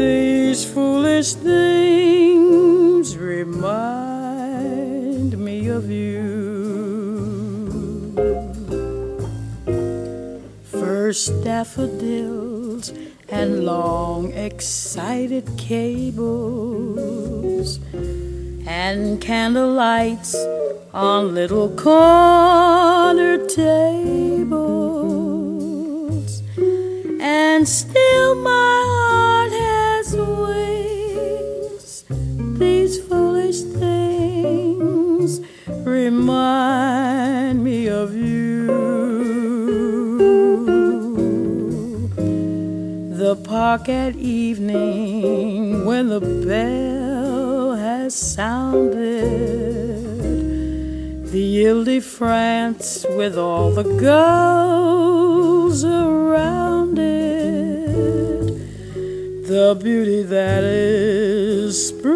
These 0.00 0.60
foolish 0.72 1.30
things 1.34 3.16
remind 3.16 4.16
me 5.46 5.56
of 5.78 5.90
you. 5.90 6.35
Daffodils 11.06 12.92
and 13.28 13.64
long 13.64 14.32
excited 14.32 15.48
cables 15.56 16.18
and 18.66 19.20
candle 19.20 19.70
lights 19.70 20.34
on 20.92 21.32
little 21.32 21.70
corner 21.76 23.38
tables. 23.46 24.66
And 27.20 27.68
still 27.68 28.34
my 28.34 28.82
heart 28.90 29.52
has 29.52 30.12
wings 30.16 32.02
these 32.58 32.98
foolish 33.06 33.60
things 33.60 35.40
remind 35.84 37.62
me 37.62 37.86
of 37.86 38.12
you 38.12 39.05
the 43.26 43.34
park 43.34 43.88
at 43.88 44.14
evening 44.14 45.84
when 45.84 46.08
the 46.10 46.20
bell 46.20 47.74
has 47.74 48.14
sounded. 48.14 48.94
The 51.32 51.66
Ile 51.66 51.82
de 51.82 51.98
France 51.98 53.04
with 53.16 53.36
all 53.36 53.72
the 53.72 53.82
girls 53.98 55.84
around 55.84 57.00
it. 57.00 58.46
The 59.48 59.76
beauty 59.82 60.22
that 60.22 60.62
is 60.62 61.88
springs. 61.88 62.12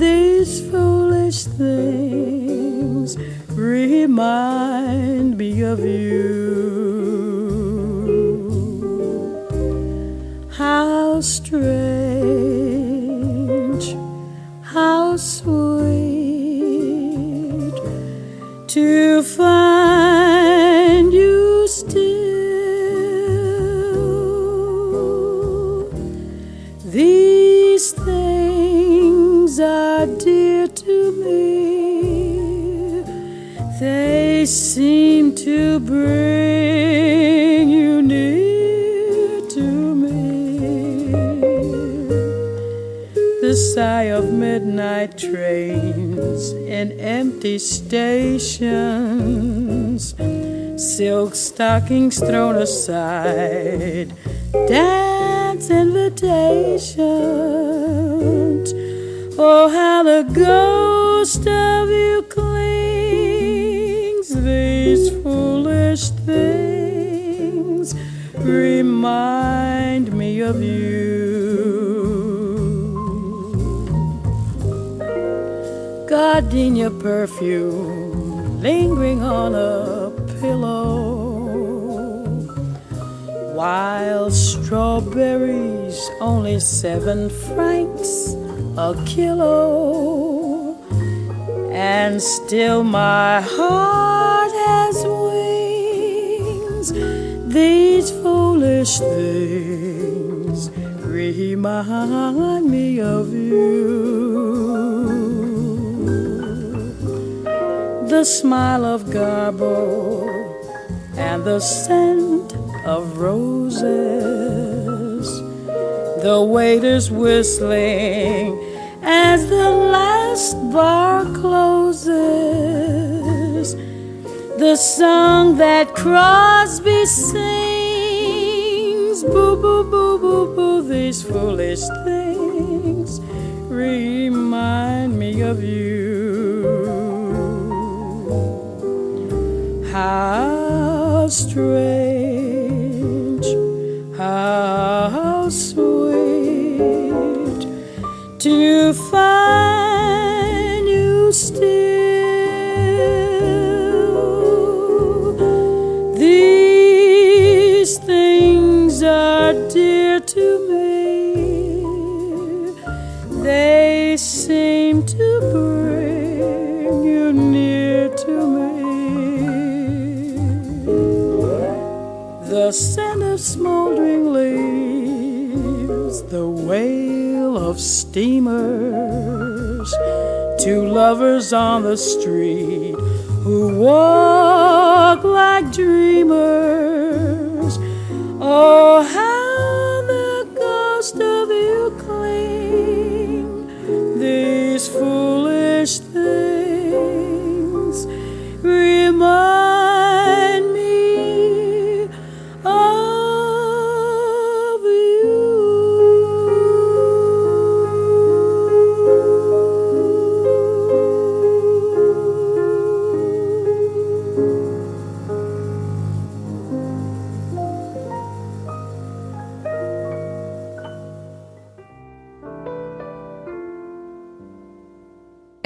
These 0.00 0.62
foolish 0.70 1.44
things 1.44 3.18
remind 3.48 5.36
me 5.36 5.60
of 5.60 5.80
you 5.80 6.97
strange 11.20 11.58
how 14.62 15.16
sweet 15.16 15.94
to 18.68 19.22
find 19.22 19.87
trains 45.06 46.52
in 46.52 46.92
empty 47.00 47.58
stations, 47.58 48.64
silk 50.76 51.34
stockings 51.34 52.18
thrown 52.18 52.56
aside, 52.56 54.12
dance 54.52 55.70
invitations. 55.70 56.98
Oh, 59.40 59.68
how 59.68 60.02
the 60.02 60.24
ghost 60.32 61.46
of 61.46 61.88
you 61.88 62.22
clings, 62.28 64.28
these 64.34 65.10
foolish 65.22 66.10
things 66.26 67.94
remind 68.34 70.12
me 70.12 70.40
of 70.40 70.60
you. 70.62 71.07
Gardenia 76.30 76.90
perfume 76.90 78.60
lingering 78.60 79.22
on 79.22 79.54
a 79.54 80.10
pillow. 80.38 81.96
Wild 83.54 84.34
strawberries, 84.34 85.98
only 86.20 86.60
seven 86.60 87.30
francs 87.30 88.34
a 88.76 88.94
kilo. 89.06 90.76
And 91.72 92.20
still 92.20 92.84
my 92.84 93.40
heart 93.40 94.52
has 94.66 94.96
wings. 95.06 96.92
These 97.54 98.10
foolish 98.10 98.98
things 98.98 100.68
remind 101.06 102.70
me 102.70 103.00
of 103.00 103.32
you. 103.32 104.57
The 108.18 108.24
smile 108.24 108.84
of 108.84 109.02
Garbo 109.04 110.26
and 111.16 111.44
the 111.44 111.60
scent 111.60 112.52
of 112.84 113.18
roses. 113.18 113.84
The 116.24 116.42
waiters 116.42 117.12
whistling 117.12 118.58
as 119.02 119.48
the 119.48 119.70
last 119.70 120.56
bar 120.72 121.26
closes. 121.26 122.08
The 124.58 124.74
song 124.74 125.56
that 125.58 125.94
Crosby 125.94 127.06
sings. 127.06 128.42
Boo, 129.22 129.56
boo, 129.62 129.84
boo, 129.84 130.18
boo, 130.18 130.56
boo. 130.56 130.82
These 130.82 131.22
foolish 131.22 131.84
things 132.04 133.20
remind 133.70 135.16
me 135.16 135.40
of 135.42 135.62
you. 135.62 136.57
How 139.98 141.26
strange, 141.28 141.74
how 144.16 145.48
sweet 145.48 146.86
to 148.38 148.92
find. 148.92 149.77
Steamers, 177.78 178.58
two 180.60 180.86
lovers 180.88 181.52
on 181.52 181.82
the 181.82 181.96
street 181.96 182.94
who 183.42 183.78
walk 183.78 185.24
like 185.24 185.72
dreamers. 185.72 187.78
Oh, 188.40 189.02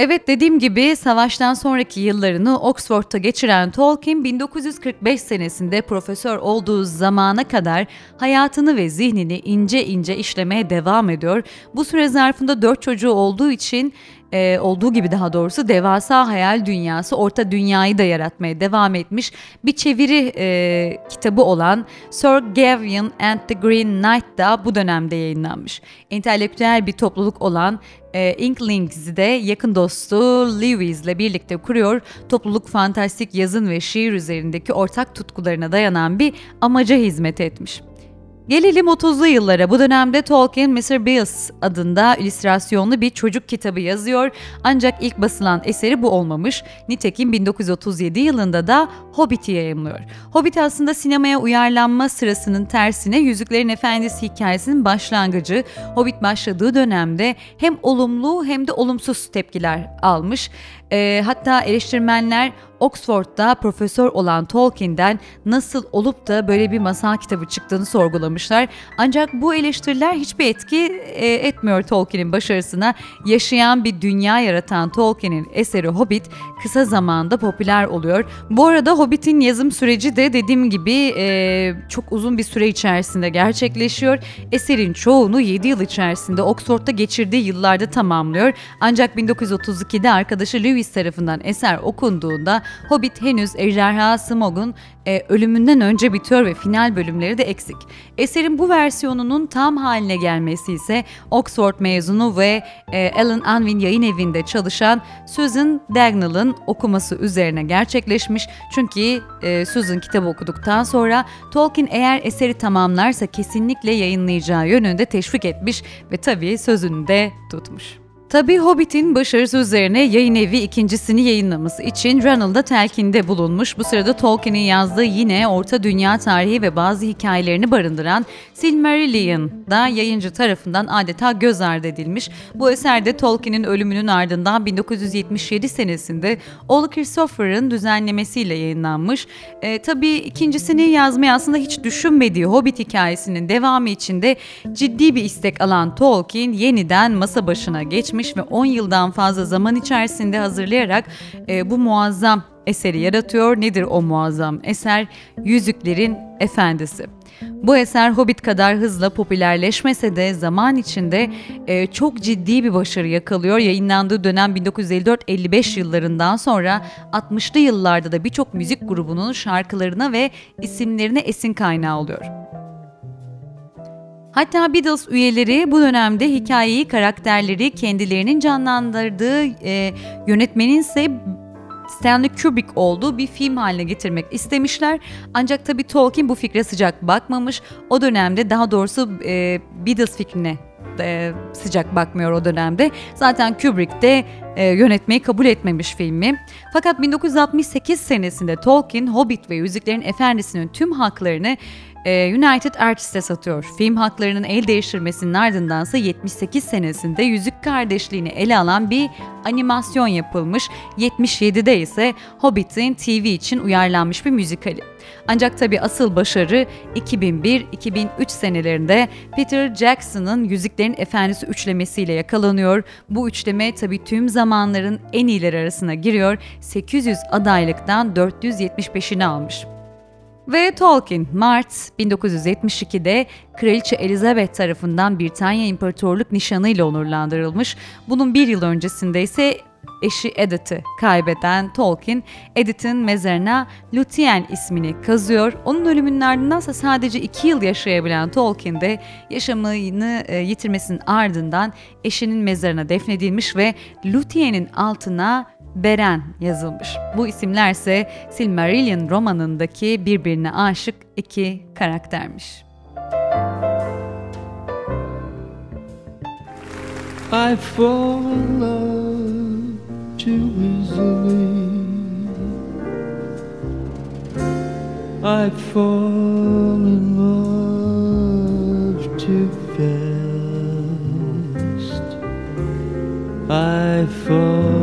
Evet 0.04 0.28
dediğim 0.28 0.58
gibi 0.58 0.96
savaştan 0.96 1.54
sonraki 1.54 2.00
yıllarını 2.00 2.60
Oxford'ta 2.60 3.18
geçiren 3.18 3.70
Tolkien 3.70 4.24
1945 4.24 5.20
senesinde 5.20 5.82
profesör 5.82 6.36
olduğu 6.36 6.84
zamana 6.84 7.44
kadar 7.44 7.86
hayatını 8.16 8.76
ve 8.76 8.90
zihnini 8.90 9.38
ince 9.38 9.86
ince 9.86 10.16
işlemeye 10.16 10.70
devam 10.70 11.10
ediyor. 11.10 11.42
Bu 11.74 11.84
süre 11.84 12.08
zarfında 12.08 12.62
dört 12.62 12.82
çocuğu 12.82 13.10
olduğu 13.10 13.50
için 13.50 13.92
e, 14.32 14.58
olduğu 14.58 14.92
gibi 14.92 15.10
daha 15.10 15.32
doğrusu 15.32 15.68
devasa 15.68 16.28
hayal 16.28 16.66
dünyası 16.66 17.16
orta 17.16 17.50
dünyayı 17.50 17.98
da 17.98 18.02
yaratmaya 18.02 18.60
devam 18.60 18.94
etmiş 18.94 19.32
bir 19.64 19.72
çeviri 19.72 20.32
e, 20.36 20.98
kitabı 21.08 21.42
olan 21.42 21.86
Sir 22.10 22.38
Gawain 22.38 23.12
and 23.20 23.40
the 23.48 23.54
Green 23.54 24.02
Knight 24.02 24.38
da 24.38 24.64
bu 24.64 24.74
dönemde 24.74 25.16
yayınlanmış. 25.16 25.82
Entelektüel 26.10 26.86
bir 26.86 26.92
topluluk 26.92 27.42
olan 27.42 27.80
e, 28.14 28.34
Inklings'i 28.34 29.16
de 29.16 29.22
yakın 29.22 29.74
dostu 29.74 30.16
Lewis 30.60 31.04
ile 31.04 31.18
birlikte 31.18 31.56
kuruyor. 31.56 32.00
Topluluk 32.28 32.68
fantastik 32.68 33.34
yazın 33.34 33.70
ve 33.70 33.80
şiir 33.80 34.12
üzerindeki 34.12 34.72
ortak 34.72 35.14
tutkularına 35.14 35.72
dayanan 35.72 36.18
bir 36.18 36.34
amaca 36.60 36.96
hizmet 36.96 37.40
etmiş. 37.40 37.82
Gelelim 38.48 38.86
30'lu 38.86 39.26
yıllara. 39.26 39.70
Bu 39.70 39.78
dönemde 39.78 40.22
Tolkien 40.22 40.70
Mr. 40.70 41.06
Beals 41.06 41.50
adında 41.62 42.16
illüstrasyonlu 42.16 43.00
bir 43.00 43.10
çocuk 43.10 43.48
kitabı 43.48 43.80
yazıyor. 43.80 44.30
Ancak 44.64 44.94
ilk 45.00 45.18
basılan 45.18 45.62
eseri 45.64 46.02
bu 46.02 46.10
olmamış. 46.10 46.64
Nitekim 46.88 47.32
1937 47.32 48.20
yılında 48.20 48.66
da 48.66 48.88
Hobbit'i 49.12 49.52
yayımlıyor. 49.52 50.00
Hobbit 50.32 50.56
aslında 50.56 50.94
sinemaya 50.94 51.38
uyarlanma 51.38 52.08
sırasının 52.08 52.64
tersine 52.64 53.18
Yüzüklerin 53.18 53.68
Efendisi 53.68 54.28
hikayesinin 54.28 54.84
başlangıcı. 54.84 55.64
Hobbit 55.94 56.22
başladığı 56.22 56.74
dönemde 56.74 57.36
hem 57.58 57.78
olumlu 57.82 58.44
hem 58.44 58.66
de 58.66 58.72
olumsuz 58.72 59.30
tepkiler 59.30 59.90
almış. 60.02 60.50
E, 60.92 61.22
hatta 61.26 61.60
eleştirmenler 61.60 62.52
Oxford'da 62.82 63.54
profesör 63.54 64.06
olan 64.08 64.44
Tolkien'den 64.44 65.20
nasıl 65.46 65.84
olup 65.92 66.26
da 66.26 66.48
böyle 66.48 66.72
bir 66.72 66.78
masal 66.78 67.16
kitabı 67.16 67.46
çıktığını 67.46 67.86
sorgulamışlar. 67.86 68.68
Ancak 68.98 69.32
bu 69.32 69.54
eleştiriler 69.54 70.14
hiçbir 70.14 70.46
etki 70.46 71.02
e, 71.14 71.34
etmiyor 71.34 71.82
Tolkien'in 71.82 72.32
başarısına. 72.32 72.94
Yaşayan 73.26 73.84
bir 73.84 74.00
dünya 74.00 74.40
yaratan 74.40 74.92
Tolkien'in 74.92 75.48
eseri 75.52 75.88
Hobbit 75.88 76.28
kısa 76.62 76.84
zamanda 76.84 77.36
popüler 77.36 77.84
oluyor. 77.84 78.24
Bu 78.50 78.66
arada 78.66 78.92
Hobbit'in 78.92 79.40
yazım 79.40 79.72
süreci 79.72 80.16
de 80.16 80.32
dediğim 80.32 80.70
gibi 80.70 81.14
e, 81.16 81.74
çok 81.88 82.12
uzun 82.12 82.38
bir 82.38 82.44
süre 82.44 82.68
içerisinde 82.68 83.28
gerçekleşiyor. 83.28 84.18
Eserin 84.52 84.92
çoğunu 84.92 85.40
7 85.40 85.68
yıl 85.68 85.80
içerisinde 85.80 86.42
Oxford'da 86.42 86.90
geçirdiği 86.90 87.44
yıllarda 87.44 87.86
tamamlıyor. 87.86 88.52
Ancak 88.80 89.16
1932'de 89.16 90.10
arkadaşı 90.10 90.56
Lewis 90.64 90.92
tarafından 90.92 91.40
eser 91.44 91.78
okunduğunda 91.78 92.62
Hobbit 92.88 93.22
henüz 93.22 93.50
Ejderha 93.56 94.18
Smaug'un 94.18 94.74
e, 95.06 95.22
ölümünden 95.28 95.80
önce 95.80 96.12
bitiyor 96.12 96.44
ve 96.44 96.54
final 96.54 96.96
bölümleri 96.96 97.38
de 97.38 97.42
eksik. 97.42 97.76
Eserin 98.18 98.58
bu 98.58 98.68
versiyonunun 98.68 99.46
tam 99.46 99.76
haline 99.76 100.16
gelmesi 100.16 100.72
ise 100.72 101.04
Oxford 101.30 101.74
mezunu 101.78 102.36
ve 102.36 102.62
e, 102.92 103.10
Alan 103.10 103.40
Unwin 103.40 103.78
yayın 103.78 104.02
evinde 104.02 104.42
çalışan 104.42 105.02
Susan 105.26 105.80
Dagnall'ın 105.94 106.56
okuması 106.66 107.14
üzerine 107.14 107.62
gerçekleşmiş. 107.62 108.48
Çünkü 108.74 109.22
e, 109.42 109.64
Susan 109.64 110.00
kitabı 110.00 110.28
okuduktan 110.28 110.84
sonra 110.84 111.24
Tolkien 111.52 111.88
eğer 111.90 112.20
eseri 112.24 112.54
tamamlarsa 112.54 113.26
kesinlikle 113.26 113.92
yayınlayacağı 113.92 114.68
yönünde 114.68 115.04
teşvik 115.04 115.44
etmiş 115.44 115.82
ve 116.12 116.16
tabii 116.16 116.58
sözünü 116.58 117.06
de 117.08 117.32
tutmuş. 117.50 118.01
Tabii 118.32 118.58
Hobbit'in 118.58 119.14
başarısı 119.14 119.58
üzerine 119.58 120.02
yayın 120.02 120.34
evi 120.34 120.58
ikincisini 120.58 121.22
yayınlaması 121.22 121.82
için 121.82 122.22
Ronald'a 122.22 122.62
telkinde 122.62 123.28
bulunmuş. 123.28 123.78
Bu 123.78 123.84
sırada 123.84 124.16
Tolkien'in 124.16 124.58
yazdığı 124.58 125.04
yine 125.04 125.48
Orta 125.48 125.82
Dünya 125.82 126.18
tarihi 126.18 126.62
ve 126.62 126.76
bazı 126.76 127.06
hikayelerini 127.06 127.70
barındıran 127.70 128.26
Silmarillion 128.54 129.50
da 129.70 129.86
yayıncı 129.86 130.32
tarafından 130.32 130.86
adeta 130.86 131.32
göz 131.32 131.60
ardı 131.60 131.86
edilmiş. 131.86 132.30
Bu 132.54 132.70
eserde 132.70 133.16
Tolkien'in 133.16 133.64
ölümünün 133.64 134.06
ardından 134.06 134.66
1977 134.66 135.68
senesinde 135.68 136.38
oğlu 136.68 136.90
Christopher'ın 136.90 137.70
düzenlemesiyle 137.70 138.54
yayınlanmış. 138.54 139.26
E, 139.62 139.78
tabii 139.78 140.14
ikincisini 140.14 140.82
yazmayı 140.82 141.32
aslında 141.32 141.56
hiç 141.56 141.84
düşünmediği 141.84 142.44
Hobbit 142.44 142.78
hikayesinin 142.78 143.48
devamı 143.48 143.90
içinde 143.90 144.36
ciddi 144.72 145.14
bir 145.14 145.24
istek 145.24 145.60
alan 145.60 145.94
Tolkien 145.94 146.52
yeniden 146.52 147.12
masa 147.12 147.46
başına 147.46 147.82
geçmiş 147.82 148.21
ve 148.36 148.42
10 148.42 148.64
yıldan 148.64 149.10
fazla 149.10 149.44
zaman 149.44 149.76
içerisinde 149.76 150.38
hazırlayarak 150.38 151.04
e, 151.48 151.70
bu 151.70 151.78
muazzam 151.78 152.42
eseri 152.66 153.00
yaratıyor. 153.00 153.60
Nedir 153.60 153.82
o 153.82 154.02
muazzam 154.02 154.60
eser? 154.62 155.06
Yüzüklerin 155.44 156.16
Efendisi. 156.40 157.06
Bu 157.62 157.76
eser 157.76 158.10
Hobbit 158.10 158.42
kadar 158.42 158.76
hızla 158.76 159.10
popülerleşmese 159.10 160.16
de 160.16 160.34
zaman 160.34 160.76
içinde 160.76 161.30
e, 161.66 161.86
çok 161.86 162.22
ciddi 162.22 162.64
bir 162.64 162.74
başarı 162.74 163.08
yakalıyor. 163.08 163.58
Yayınlandığı 163.58 164.24
dönem 164.24 164.56
1954-55 164.56 165.78
yıllarından 165.78 166.36
sonra 166.36 166.86
60'lı 167.12 167.60
yıllarda 167.60 168.12
da 168.12 168.24
birçok 168.24 168.54
müzik 168.54 168.88
grubunun 168.88 169.32
şarkılarına 169.32 170.12
ve 170.12 170.30
isimlerine 170.62 171.20
esin 171.20 171.52
kaynağı 171.52 171.98
oluyor. 171.98 172.24
Hatta 174.32 174.74
Beatles 174.74 175.08
üyeleri 175.08 175.70
bu 175.70 175.80
dönemde 175.80 176.28
hikayeyi, 176.28 176.88
karakterleri 176.88 177.70
kendilerinin 177.70 178.40
canlandırdığı 178.40 179.44
e, 179.44 179.94
yönetmenin 180.26 180.80
ise 180.80 181.10
Stanley 181.98 182.30
Kubrick 182.42 182.68
olduğu 182.76 183.18
bir 183.18 183.26
film 183.26 183.56
haline 183.56 183.84
getirmek 183.84 184.26
istemişler. 184.30 185.00
Ancak 185.34 185.66
tabii 185.66 185.84
Tolkien 185.84 186.28
bu 186.28 186.34
fikre 186.34 186.64
sıcak 186.64 187.02
bakmamış. 187.02 187.62
O 187.90 188.00
dönemde 188.00 188.50
daha 188.50 188.70
doğrusu 188.70 189.10
e, 189.24 189.60
Beatles 189.86 190.16
fikrine 190.16 190.56
e, 191.00 191.32
sıcak 191.52 191.94
bakmıyor 191.94 192.32
o 192.32 192.44
dönemde. 192.44 192.90
Zaten 193.14 193.58
Kubrick 193.58 194.02
de 194.02 194.24
e, 194.56 194.66
yönetmeyi 194.66 195.22
kabul 195.22 195.44
etmemiş 195.44 195.94
filmi. 195.94 196.40
Fakat 196.72 197.02
1968 197.02 198.00
senesinde 198.00 198.56
Tolkien, 198.56 199.06
Hobbit 199.06 199.50
ve 199.50 199.54
Yüzüklerin 199.54 200.02
Efendisi'nin 200.02 200.68
tüm 200.68 200.92
haklarını 200.92 201.56
United 202.06 202.74
Artisti'e 202.78 203.20
satıyor. 203.20 203.64
Film 203.78 203.96
haklarının 203.96 204.42
el 204.42 204.66
değiştirmesinin 204.66 205.34
ardındansa 205.34 205.96
78 205.96 206.64
senesinde 206.64 207.22
Yüzük 207.22 207.64
Kardeşliğini 207.64 208.28
ele 208.28 208.58
alan 208.58 208.90
bir 208.90 209.10
animasyon 209.44 210.06
yapılmış. 210.06 210.68
77'de 210.98 211.78
ise 211.78 212.14
Hobbit'in 212.38 212.94
TV 212.94 213.24
için 213.24 213.58
uyarlanmış 213.58 214.24
bir 214.24 214.30
müzikali. 214.30 214.80
Ancak 215.28 215.58
tabi 215.58 215.80
asıl 215.80 216.16
başarı 216.16 216.66
2001-2003 216.96 218.06
senelerinde 218.28 219.08
Peter 219.36 219.74
Jackson'ın 219.74 220.44
Yüzüklerin 220.44 220.94
Efendisi 220.98 221.46
üçlemesiyle 221.46 222.12
yakalanıyor. 222.12 222.82
Bu 223.10 223.28
üçleme 223.28 223.74
tabi 223.74 224.04
tüm 224.04 224.28
zamanların 224.28 225.00
en 225.12 225.26
iyileri 225.26 225.58
arasına 225.58 225.94
giriyor. 225.94 226.38
800 226.60 227.18
adaylıktan 227.30 228.14
475'ini 228.14 229.24
almış. 229.24 229.64
Ve 230.48 230.74
Tolkien, 230.74 231.26
Mart 231.32 231.72
1972'de 231.98 233.26
Kraliçe 233.56 233.96
Elizabeth 233.96 234.52
tarafından 234.52 235.18
Britanya 235.18 235.66
İmparatorluk 235.66 236.32
nişanı 236.32 236.68
ile 236.68 236.84
onurlandırılmış. 236.84 237.76
Bunun 238.08 238.34
bir 238.34 238.48
yıl 238.48 238.62
öncesinde 238.62 239.22
ise 239.22 239.58
eşi 240.02 240.32
Edith'i 240.36 240.84
kaybeden 241.00 241.72
Tolkien, 241.72 242.22
Edith'in 242.56 242.96
mezarına 242.96 243.66
Luthien 243.94 244.46
ismini 244.52 245.02
kazıyor. 245.02 245.52
Onun 245.64 245.84
ölümünün 245.84 246.20
ardındansa 246.20 246.74
sadece 246.74 247.20
iki 247.20 247.48
yıl 247.48 247.62
yaşayabilen 247.62 248.30
Tolkien 248.30 248.80
de 248.80 249.00
yaşamını 249.30 250.24
e, 250.28 250.36
yitirmesinin 250.36 251.00
ardından 251.06 251.72
eşinin 252.04 252.38
mezarına 252.38 252.88
defnedilmiş 252.88 253.56
ve 253.56 253.74
Luthien'in 254.06 254.68
altına 254.76 255.46
Beren 255.74 256.22
yazılmış. 256.40 256.96
Bu 257.16 257.26
isimlerse 257.26 258.10
Silmarillion 258.30 259.08
romanındaki 259.10 260.06
birbirine 260.06 260.52
aşık 260.52 260.94
iki 261.16 261.62
karaktermiş. 261.74 262.64
I 267.32 267.56
fall 267.56 268.24
in 268.24 268.60
love 268.60 269.78
too 270.18 270.50
easily. 270.60 271.52
I 275.24 275.50
fall 275.72 276.86
in 276.86 277.16
love 277.16 279.02
too 279.16 279.48
fast. 279.76 280.02
I 283.48 284.06
fall 284.26 284.81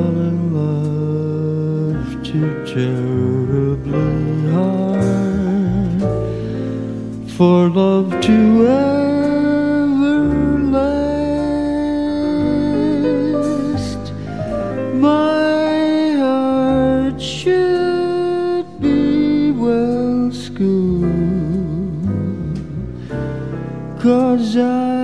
for 7.40 7.70
love 7.70 8.10
to 8.20 8.68
ever 8.68 10.18
last. 10.76 11.24
My 14.94 16.16
heart 16.18 17.22
should 17.22 18.66
be 18.82 19.52
well 19.52 20.30
schooled, 20.34 21.00
cause 24.02 24.58
I've 24.58 24.99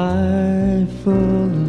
I 0.00 0.86
fall 1.04 1.59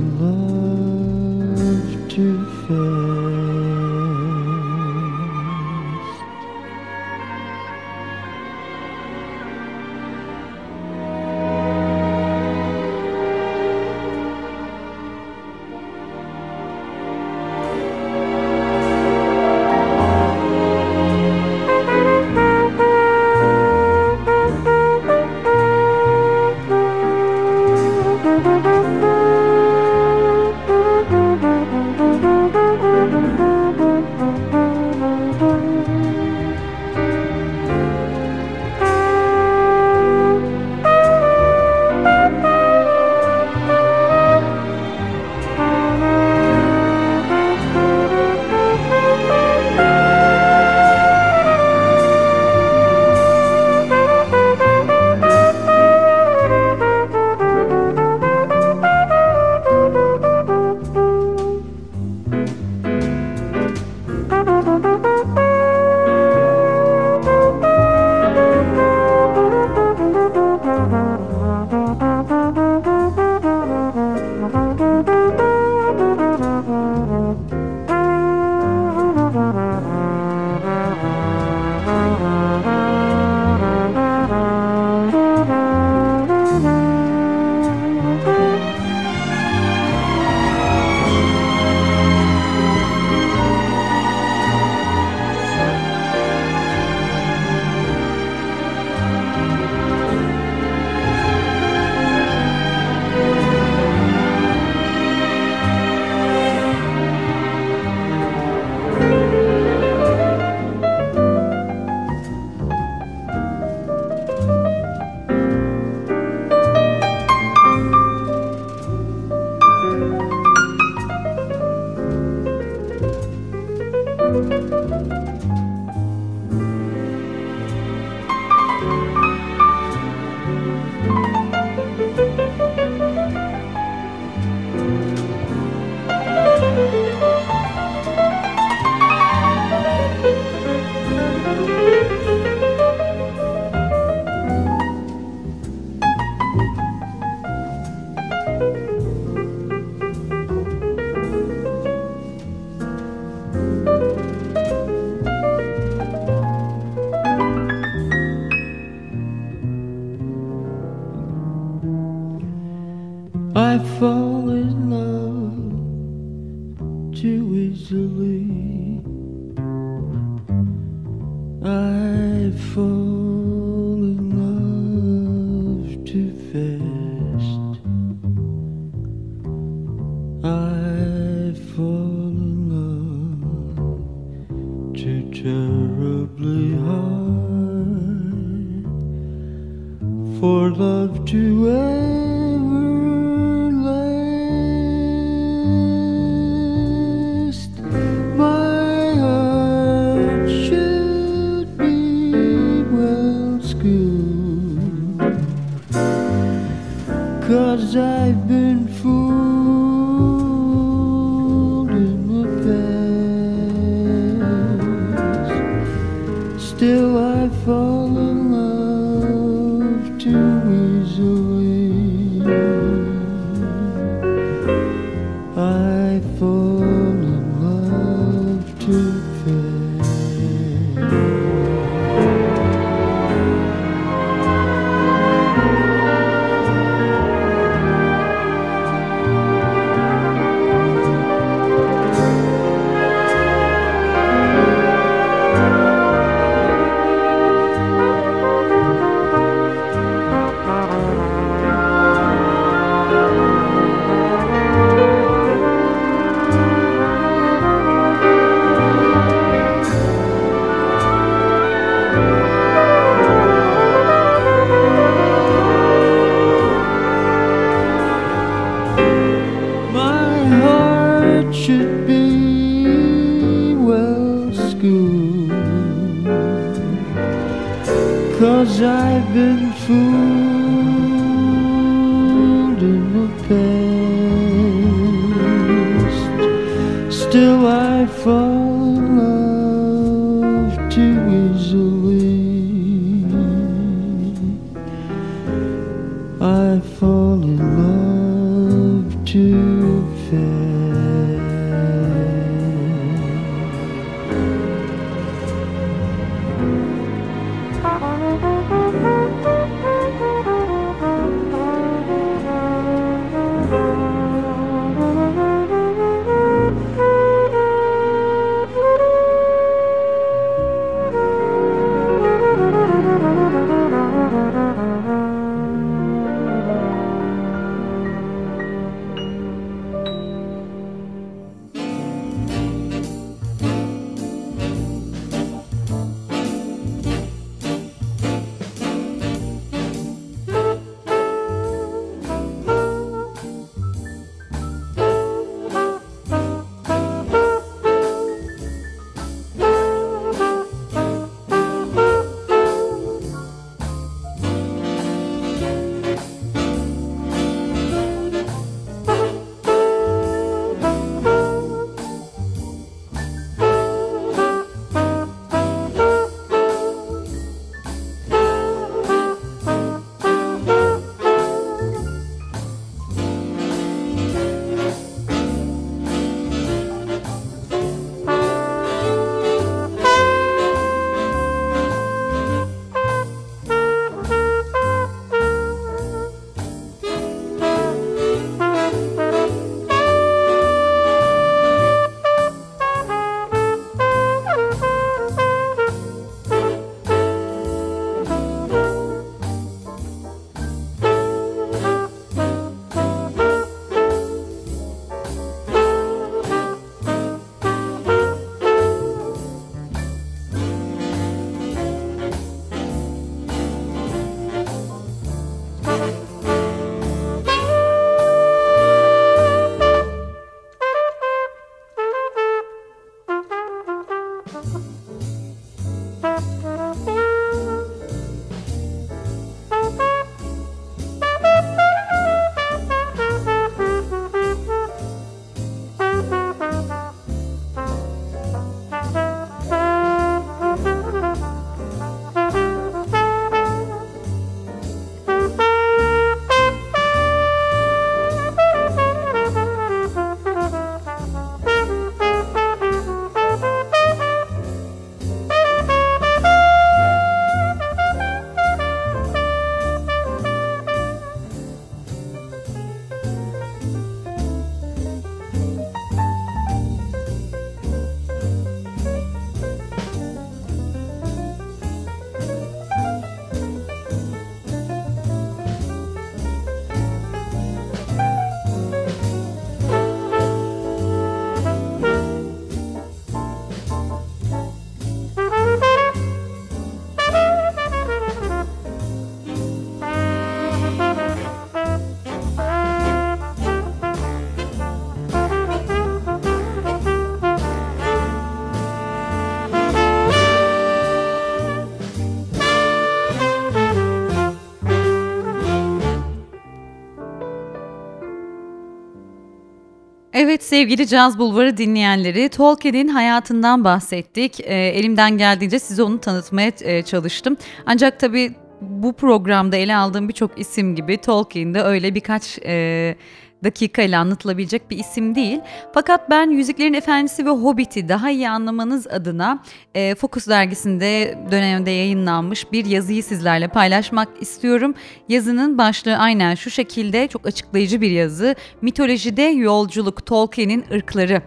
Evet 510.51 510.63
sevgili 510.63 511.07
Caz 511.07 511.39
Bulvarı 511.39 511.77
dinleyenleri 511.77 512.49
Tolkien'in 512.49 513.07
hayatından 513.07 513.83
bahsettik. 513.83 514.59
E, 514.59 514.75
elimden 514.75 515.37
geldiğince 515.37 515.79
size 515.79 516.03
onu 516.03 516.21
tanıtmaya 516.21 516.71
e, 516.81 517.03
çalıştım. 517.03 517.57
Ancak 517.85 518.19
tabii 518.19 518.51
bu 518.81 519.13
programda 519.13 519.75
ele 519.75 519.95
aldığım 519.95 520.29
birçok 520.29 520.59
isim 520.59 520.95
gibi 520.95 521.17
Tolkien'de 521.17 521.81
öyle 521.81 522.15
birkaç 522.15 522.59
e, 522.65 523.15
dakikayla 523.63 524.19
anlatılabilecek 524.19 524.89
bir 524.89 524.97
isim 524.97 525.35
değil. 525.35 525.59
Fakat 525.93 526.29
ben 526.29 526.49
Yüzüklerin 526.49 526.93
Efendisi 526.93 527.45
ve 527.45 527.49
Hobbit'i 527.49 528.09
daha 528.09 528.29
iyi 528.31 528.49
anlamanız 528.49 529.07
adına 529.07 529.63
e, 529.95 530.15
Focus 530.15 530.47
dergisinde 530.47 531.37
dönemde 531.51 531.91
yayınlanmış 531.91 532.71
bir 532.71 532.85
yazıyı 532.85 533.23
sizlerle 533.23 533.67
paylaşmak 533.67 534.29
istiyorum. 534.41 534.93
Yazının 535.29 535.77
başlığı 535.77 536.17
aynen 536.17 536.55
şu 536.55 536.69
şekilde 536.69 537.27
çok 537.27 537.47
açıklayıcı 537.47 538.01
bir 538.01 538.11
yazı. 538.11 538.55
Mitolojide 538.81 539.41
yolculuk 539.41 540.25
Tolkien'in 540.25 540.85
ırkları. 540.93 541.41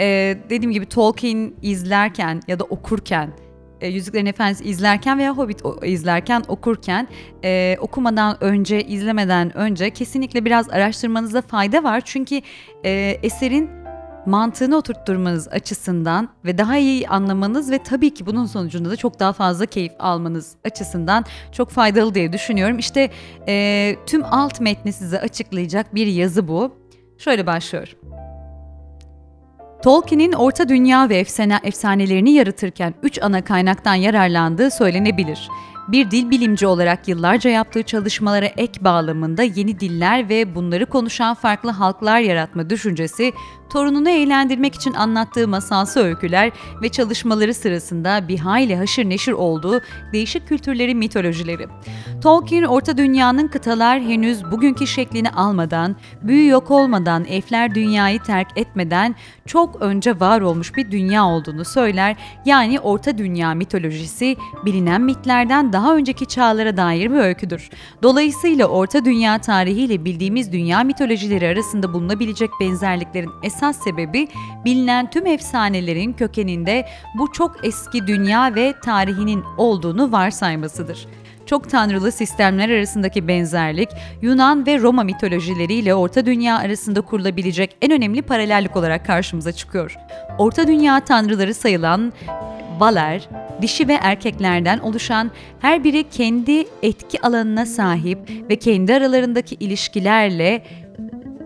E, 0.00 0.38
dediğim 0.50 0.72
gibi 0.72 0.86
Tolkien 0.86 1.54
izlerken 1.62 2.40
ya 2.48 2.58
da 2.58 2.64
okurken 2.64 3.43
e, 3.80 3.88
Yüzüklerin 3.88 4.26
Efendisi 4.26 4.64
izlerken 4.64 5.18
veya 5.18 5.36
Hobbit 5.36 5.62
izlerken, 5.82 6.42
okurken 6.48 7.08
e, 7.44 7.76
okumadan 7.80 8.44
önce, 8.44 8.84
izlemeden 8.84 9.56
önce 9.56 9.90
kesinlikle 9.90 10.44
biraz 10.44 10.70
araştırmanızda 10.70 11.42
fayda 11.42 11.82
var. 11.82 12.02
Çünkü 12.04 12.40
e, 12.84 13.18
eserin 13.22 13.70
mantığını 14.26 14.76
oturtturmanız 14.76 15.48
açısından 15.48 16.28
ve 16.44 16.58
daha 16.58 16.76
iyi 16.76 17.08
anlamanız 17.08 17.70
ve 17.70 17.78
tabii 17.78 18.14
ki 18.14 18.26
bunun 18.26 18.46
sonucunda 18.46 18.90
da 18.90 18.96
çok 18.96 19.20
daha 19.20 19.32
fazla 19.32 19.66
keyif 19.66 19.92
almanız 19.98 20.56
açısından 20.64 21.24
çok 21.52 21.70
faydalı 21.70 22.14
diye 22.14 22.32
düşünüyorum. 22.32 22.78
İşte 22.78 23.10
e, 23.48 23.96
tüm 24.06 24.24
alt 24.24 24.60
metni 24.60 24.92
size 24.92 25.20
açıklayacak 25.20 25.94
bir 25.94 26.06
yazı 26.06 26.48
bu. 26.48 26.74
Şöyle 27.18 27.46
başlıyor. 27.46 27.96
Tolkien'in 29.84 30.32
Orta 30.32 30.68
Dünya 30.68 31.08
ve 31.08 31.16
efsane, 31.16 31.60
efsanelerini 31.62 32.30
yaratırken 32.30 32.94
üç 33.02 33.22
ana 33.22 33.44
kaynaktan 33.44 33.94
yararlandığı 33.94 34.70
söylenebilir. 34.70 35.48
Bir 35.88 36.10
dil 36.10 36.30
bilimci 36.30 36.66
olarak 36.66 37.08
yıllarca 37.08 37.50
yaptığı 37.50 37.82
çalışmalara 37.82 38.46
ek 38.46 38.84
bağlamında 38.84 39.42
yeni 39.42 39.80
diller 39.80 40.28
ve 40.28 40.54
bunları 40.54 40.86
konuşan 40.86 41.34
farklı 41.34 41.70
halklar 41.70 42.20
yaratma 42.20 42.70
düşüncesi 42.70 43.32
torununu 43.70 44.10
eğlendirmek 44.10 44.74
için 44.74 44.94
anlattığı 44.94 45.48
masalsı 45.48 46.00
öyküler 46.00 46.52
ve 46.82 46.88
çalışmaları 46.88 47.54
sırasında 47.54 48.28
bir 48.28 48.38
hayli 48.38 48.76
haşır 48.76 49.04
neşir 49.04 49.32
olduğu 49.32 49.80
değişik 50.12 50.48
kültürleri 50.48 50.94
mitolojileri. 50.94 51.66
Tolkien, 52.22 52.62
Orta 52.62 52.98
Dünya'nın 52.98 53.48
kıtalar 53.48 54.00
henüz 54.00 54.50
bugünkü 54.50 54.86
şeklini 54.86 55.30
almadan, 55.30 55.96
büyü 56.22 56.48
yok 56.48 56.70
olmadan, 56.70 57.24
elfler 57.24 57.74
dünyayı 57.74 58.22
terk 58.22 58.48
etmeden 58.56 59.14
çok 59.46 59.82
önce 59.82 60.20
var 60.20 60.40
olmuş 60.40 60.76
bir 60.76 60.90
dünya 60.90 61.24
olduğunu 61.26 61.64
söyler. 61.64 62.16
Yani 62.44 62.80
Orta 62.80 63.18
Dünya 63.18 63.54
mitolojisi 63.54 64.36
bilinen 64.64 65.02
mitlerden 65.02 65.72
daha 65.72 65.96
önceki 65.96 66.26
çağlara 66.26 66.76
dair 66.76 67.10
bir 67.10 67.16
öyküdür. 67.16 67.70
Dolayısıyla 68.02 68.66
Orta 68.66 69.04
Dünya 69.04 69.38
tarihiyle 69.38 70.04
bildiğimiz 70.04 70.52
dünya 70.52 70.84
mitolojileri 70.84 71.48
arasında 71.48 71.92
bulunabilecek 71.92 72.50
benzerliklerin 72.60 73.30
esas 73.42 73.63
sebebi 73.72 74.28
bilinen 74.64 75.10
tüm 75.10 75.26
efsanelerin 75.26 76.12
kökeninde 76.12 76.86
bu 77.18 77.32
çok 77.32 77.66
eski 77.66 78.06
dünya 78.06 78.54
ve 78.54 78.74
tarihinin 78.84 79.44
olduğunu 79.58 80.12
varsaymasıdır. 80.12 81.06
Çok 81.46 81.70
tanrılı 81.70 82.12
sistemler 82.12 82.68
arasındaki 82.68 83.28
benzerlik 83.28 83.88
Yunan 84.22 84.66
ve 84.66 84.78
Roma 84.78 85.02
mitolojileriyle 85.02 85.94
Orta 85.94 86.26
Dünya 86.26 86.58
arasında 86.58 87.00
kurulabilecek 87.00 87.76
en 87.82 87.92
önemli 87.92 88.22
paralellik 88.22 88.76
olarak 88.76 89.06
karşımıza 89.06 89.52
çıkıyor. 89.52 89.96
Orta 90.38 90.66
Dünya 90.66 91.00
tanrıları 91.00 91.54
sayılan 91.54 92.12
Valer, 92.78 93.28
dişi 93.62 93.88
ve 93.88 93.92
erkeklerden 93.92 94.78
oluşan 94.78 95.30
her 95.60 95.84
biri 95.84 96.04
kendi 96.10 96.66
etki 96.82 97.22
alanına 97.22 97.66
sahip 97.66 98.18
ve 98.50 98.56
kendi 98.56 98.94
aralarındaki 98.94 99.54
ilişkilerle 99.54 100.62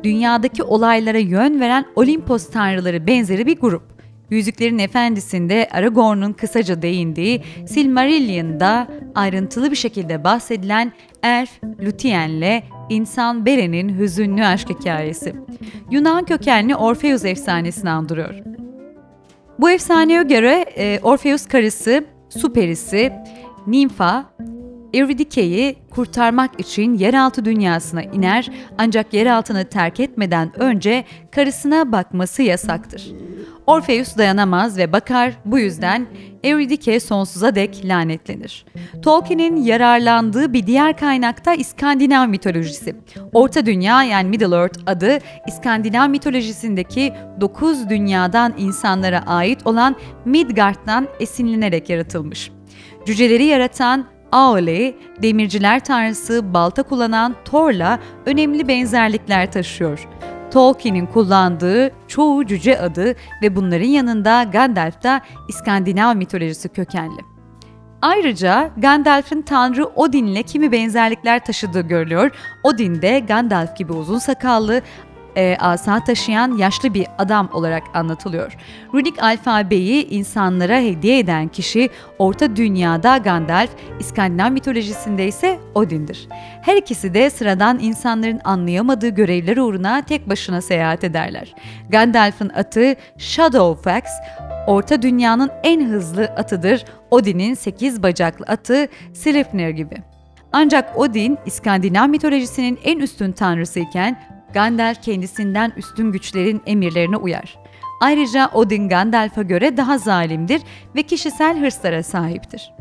dünyadaki 0.05 0.63
olaylara 0.63 1.19
yön 1.19 1.61
veren 1.61 1.85
Olimpos 1.97 2.51
tanrıları 2.51 3.07
benzeri 3.07 3.47
bir 3.47 3.61
grup. 3.61 3.83
Yüzüklerin 4.31 4.79
Efendisi'nde 4.79 5.69
Aragorn'un 5.73 6.33
kısaca 6.33 6.83
değindiği 6.83 7.43
Silmarillion'da 7.67 8.89
ayrıntılı 9.15 9.71
bir 9.71 9.77
şekilde 9.77 10.25
bahsedilen 10.25 10.93
Elf 11.23 11.51
Lúthien'le 11.63 12.63
insan 12.89 13.47
Beren'in 13.47 13.99
hüzünlü 13.99 14.45
aşk 14.45 14.71
hikayesi. 14.71 15.35
Yunan 15.91 16.25
kökenli 16.25 16.77
Orpheus 16.77 17.25
efsanesini 17.25 17.91
andırıyor. 17.91 18.35
Bu 19.59 19.71
efsaneye 19.71 20.23
göre 20.23 20.65
e, 20.77 21.01
Orpheus 21.03 21.47
karısı, 21.47 22.05
su 22.29 22.53
perisi, 22.53 23.13
Nimfa, 23.67 24.25
Euridike'yi 24.95 25.77
kurtarmak 25.91 26.61
için 26.61 26.95
yeraltı 26.95 27.45
dünyasına 27.45 28.03
iner 28.03 28.51
ancak 28.79 29.15
yeraltını 29.15 29.65
terk 29.65 30.01
etmeden 30.01 30.61
önce 30.61 31.05
karısına 31.31 31.93
bakması 31.93 32.43
yasaktır. 32.43 33.13
Orpheus 33.67 34.17
dayanamaz 34.17 34.79
ve 34.79 34.93
bakar 34.93 35.33
bu 35.45 35.59
yüzden 35.59 36.07
Euridike 36.45 37.01
sonsuza 37.01 37.55
dek 37.55 37.81
lanetlenir. 37.85 38.67
Tolkien'in 39.03 39.57
yararlandığı 39.57 40.53
bir 40.53 40.67
diğer 40.67 40.97
kaynakta 40.97 41.55
İskandinav 41.55 42.29
mitolojisi. 42.29 42.97
Orta 43.33 43.67
Dünya 43.67 44.03
yani 44.03 44.29
Middle 44.29 44.57
Earth 44.57 44.79
adı 44.87 45.19
İskandinav 45.47 46.09
mitolojisindeki 46.09 47.13
dokuz 47.41 47.91
dünyadan 47.91 48.55
insanlara 48.59 49.27
ait 49.27 49.67
olan 49.67 49.97
Midgard'dan 50.25 51.09
esinlenerek 51.21 51.91
yaratılmış. 51.91 52.51
Cüceleri 53.07 53.45
yaratan 53.45 54.07
Aole, 54.33 54.95
demirciler 55.23 55.85
tanrısı 55.85 56.55
balta 56.55 56.83
kullanan 56.83 57.37
Thor'la 57.45 57.99
önemli 58.27 58.69
benzerlikler 58.69 59.53
taşıyor. 59.53 60.09
Tolkien'in 60.51 61.07
kullandığı 61.07 61.91
çoğu 62.09 62.47
cüce 62.47 62.81
adı 62.81 63.15
ve 63.43 63.57
bunların 63.57 63.87
yanında 63.89 64.43
Gandalf 64.43 65.03
da 65.03 65.21
İskandinav 65.49 66.17
mitolojisi 66.17 66.69
kökenli. 66.69 67.21
Ayrıca 68.03 68.71
Gandalf'ın 68.77 69.43
tanrı 69.43 69.85
Odin'le 69.85 70.43
kimi 70.43 70.73
benzerlikler 70.73 71.45
taşıdığı 71.45 71.81
görülüyor. 71.81 72.31
Odin 72.63 73.03
de 73.03 73.19
Gandalf 73.19 73.77
gibi 73.77 73.93
uzun 73.93 74.19
sakallı 74.19 74.83
e, 75.39 75.57
asa 75.61 76.05
taşıyan 76.05 76.57
yaşlı 76.57 76.95
bir 76.95 77.07
adam 77.19 77.49
olarak 77.53 77.83
anlatılıyor. 77.95 78.57
Runik 78.95 79.23
alfabeyi 79.23 80.09
insanlara 80.09 80.79
hediye 80.79 81.19
eden 81.19 81.49
kişi 81.49 81.91
Orta 82.19 82.57
Dünya'da 82.57 83.17
Gandalf, 83.17 83.71
İskandinav 84.01 84.51
mitolojisinde 84.51 85.27
ise 85.27 85.59
Odin'dir. 85.75 86.29
Her 86.63 86.77
ikisi 86.77 87.15
de 87.15 87.31
sıradan 87.31 87.79
insanların 87.79 88.41
anlayamadığı 88.45 89.09
görevler 89.09 89.57
uğruna 89.57 90.03
tek 90.03 90.29
başına 90.29 90.61
seyahat 90.61 91.05
ederler. 91.05 91.55
Gandalf'ın 91.89 92.49
atı 92.49 92.95
Shadowfax, 93.19 94.03
Orta 94.67 95.03
Dünya'nın 95.03 95.51
en 95.63 95.89
hızlı 95.89 96.25
atıdır. 96.25 96.85
Odin'in 97.11 97.55
8 97.55 98.03
bacaklı 98.03 98.45
atı 98.45 98.89
Sleipnir 99.15 99.69
gibi. 99.69 99.97
Ancak 100.53 100.99
Odin, 100.99 101.39
İskandinav 101.47 102.09
mitolojisinin 102.09 102.79
en 102.85 102.99
üstün 102.99 103.33
tanrısı 103.33 103.81
iken 103.81 104.38
Gandalf 104.55 105.03
kendisinden 105.03 105.73
üstün 105.77 106.13
güçlerin 106.13 106.63
emirlerine 106.67 107.17
uyar. 107.17 107.59
Ayrıca 108.01 108.51
Odin 108.55 108.89
Gandalf'a 108.89 109.43
göre 109.43 109.77
daha 109.77 109.99
zalimdir 109.99 110.63
ve 110.97 111.03
kişisel 111.03 111.61
hırslara 111.61 112.03
sahiptir. 112.03 112.73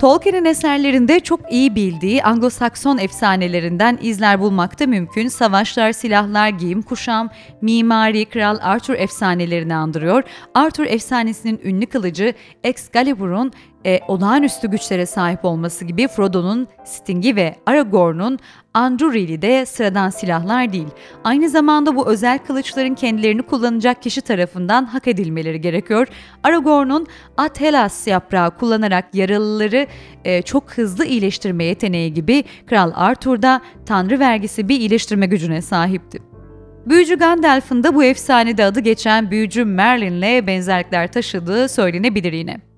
Tolkien'in 0.00 0.44
eserlerinde 0.44 1.20
çok 1.20 1.52
iyi 1.52 1.74
bildiği 1.74 2.22
Anglo-Sakson 2.22 3.00
efsanelerinden 3.00 3.98
izler 4.02 4.40
bulmakta 4.40 4.86
mümkün. 4.86 5.28
Savaşlar, 5.28 5.92
silahlar, 5.92 6.48
giyim 6.48 6.82
kuşam, 6.82 7.30
mimari, 7.62 8.24
Kral 8.24 8.58
Arthur 8.62 8.94
efsanelerini 8.94 9.74
andırıyor. 9.74 10.22
Arthur 10.54 10.86
efsanesinin 10.86 11.60
ünlü 11.64 11.86
kılıcı 11.86 12.34
Excalibur'un 12.64 13.52
e, 13.86 14.00
olağanüstü 14.08 14.70
güçlere 14.70 15.06
sahip 15.06 15.44
olması 15.44 15.84
gibi 15.84 16.08
Frodo'nun 16.08 16.68
Sting'i 16.84 17.36
ve 17.36 17.54
Aragorn'un 17.66 18.38
Andurili 18.74 19.42
de 19.42 19.66
sıradan 19.66 20.10
silahlar 20.10 20.72
değil. 20.72 20.88
Aynı 21.24 21.48
zamanda 21.48 21.96
bu 21.96 22.08
özel 22.08 22.38
kılıçların 22.38 22.94
kendilerini 22.94 23.42
kullanacak 23.42 24.02
kişi 24.02 24.20
tarafından 24.20 24.84
hak 24.84 25.08
edilmeleri 25.08 25.60
gerekiyor. 25.60 26.08
Aragorn'un 26.42 27.06
Atelas 27.36 28.06
yaprağı 28.06 28.56
kullanarak 28.56 29.14
yaralıları 29.14 29.86
e, 30.24 30.42
çok 30.42 30.72
hızlı 30.72 31.04
iyileştirme 31.04 31.64
yeteneği 31.64 32.14
gibi 32.14 32.44
Kral 32.66 32.92
Arthur 32.94 33.42
da 33.42 33.60
tanrı 33.86 34.18
vergisi 34.18 34.68
bir 34.68 34.80
iyileştirme 34.80 35.26
gücüne 35.26 35.62
sahipti. 35.62 36.18
Büyücü 36.86 37.18
Gandalf'ın 37.18 37.84
da 37.84 37.94
bu 37.94 38.04
efsanede 38.04 38.64
adı 38.64 38.80
geçen 38.80 39.30
büyücü 39.30 39.64
Merlin'le 39.64 40.46
benzerlikler 40.46 41.12
taşıdığı 41.12 41.68
söylenebilir 41.68 42.32
yine. 42.32 42.69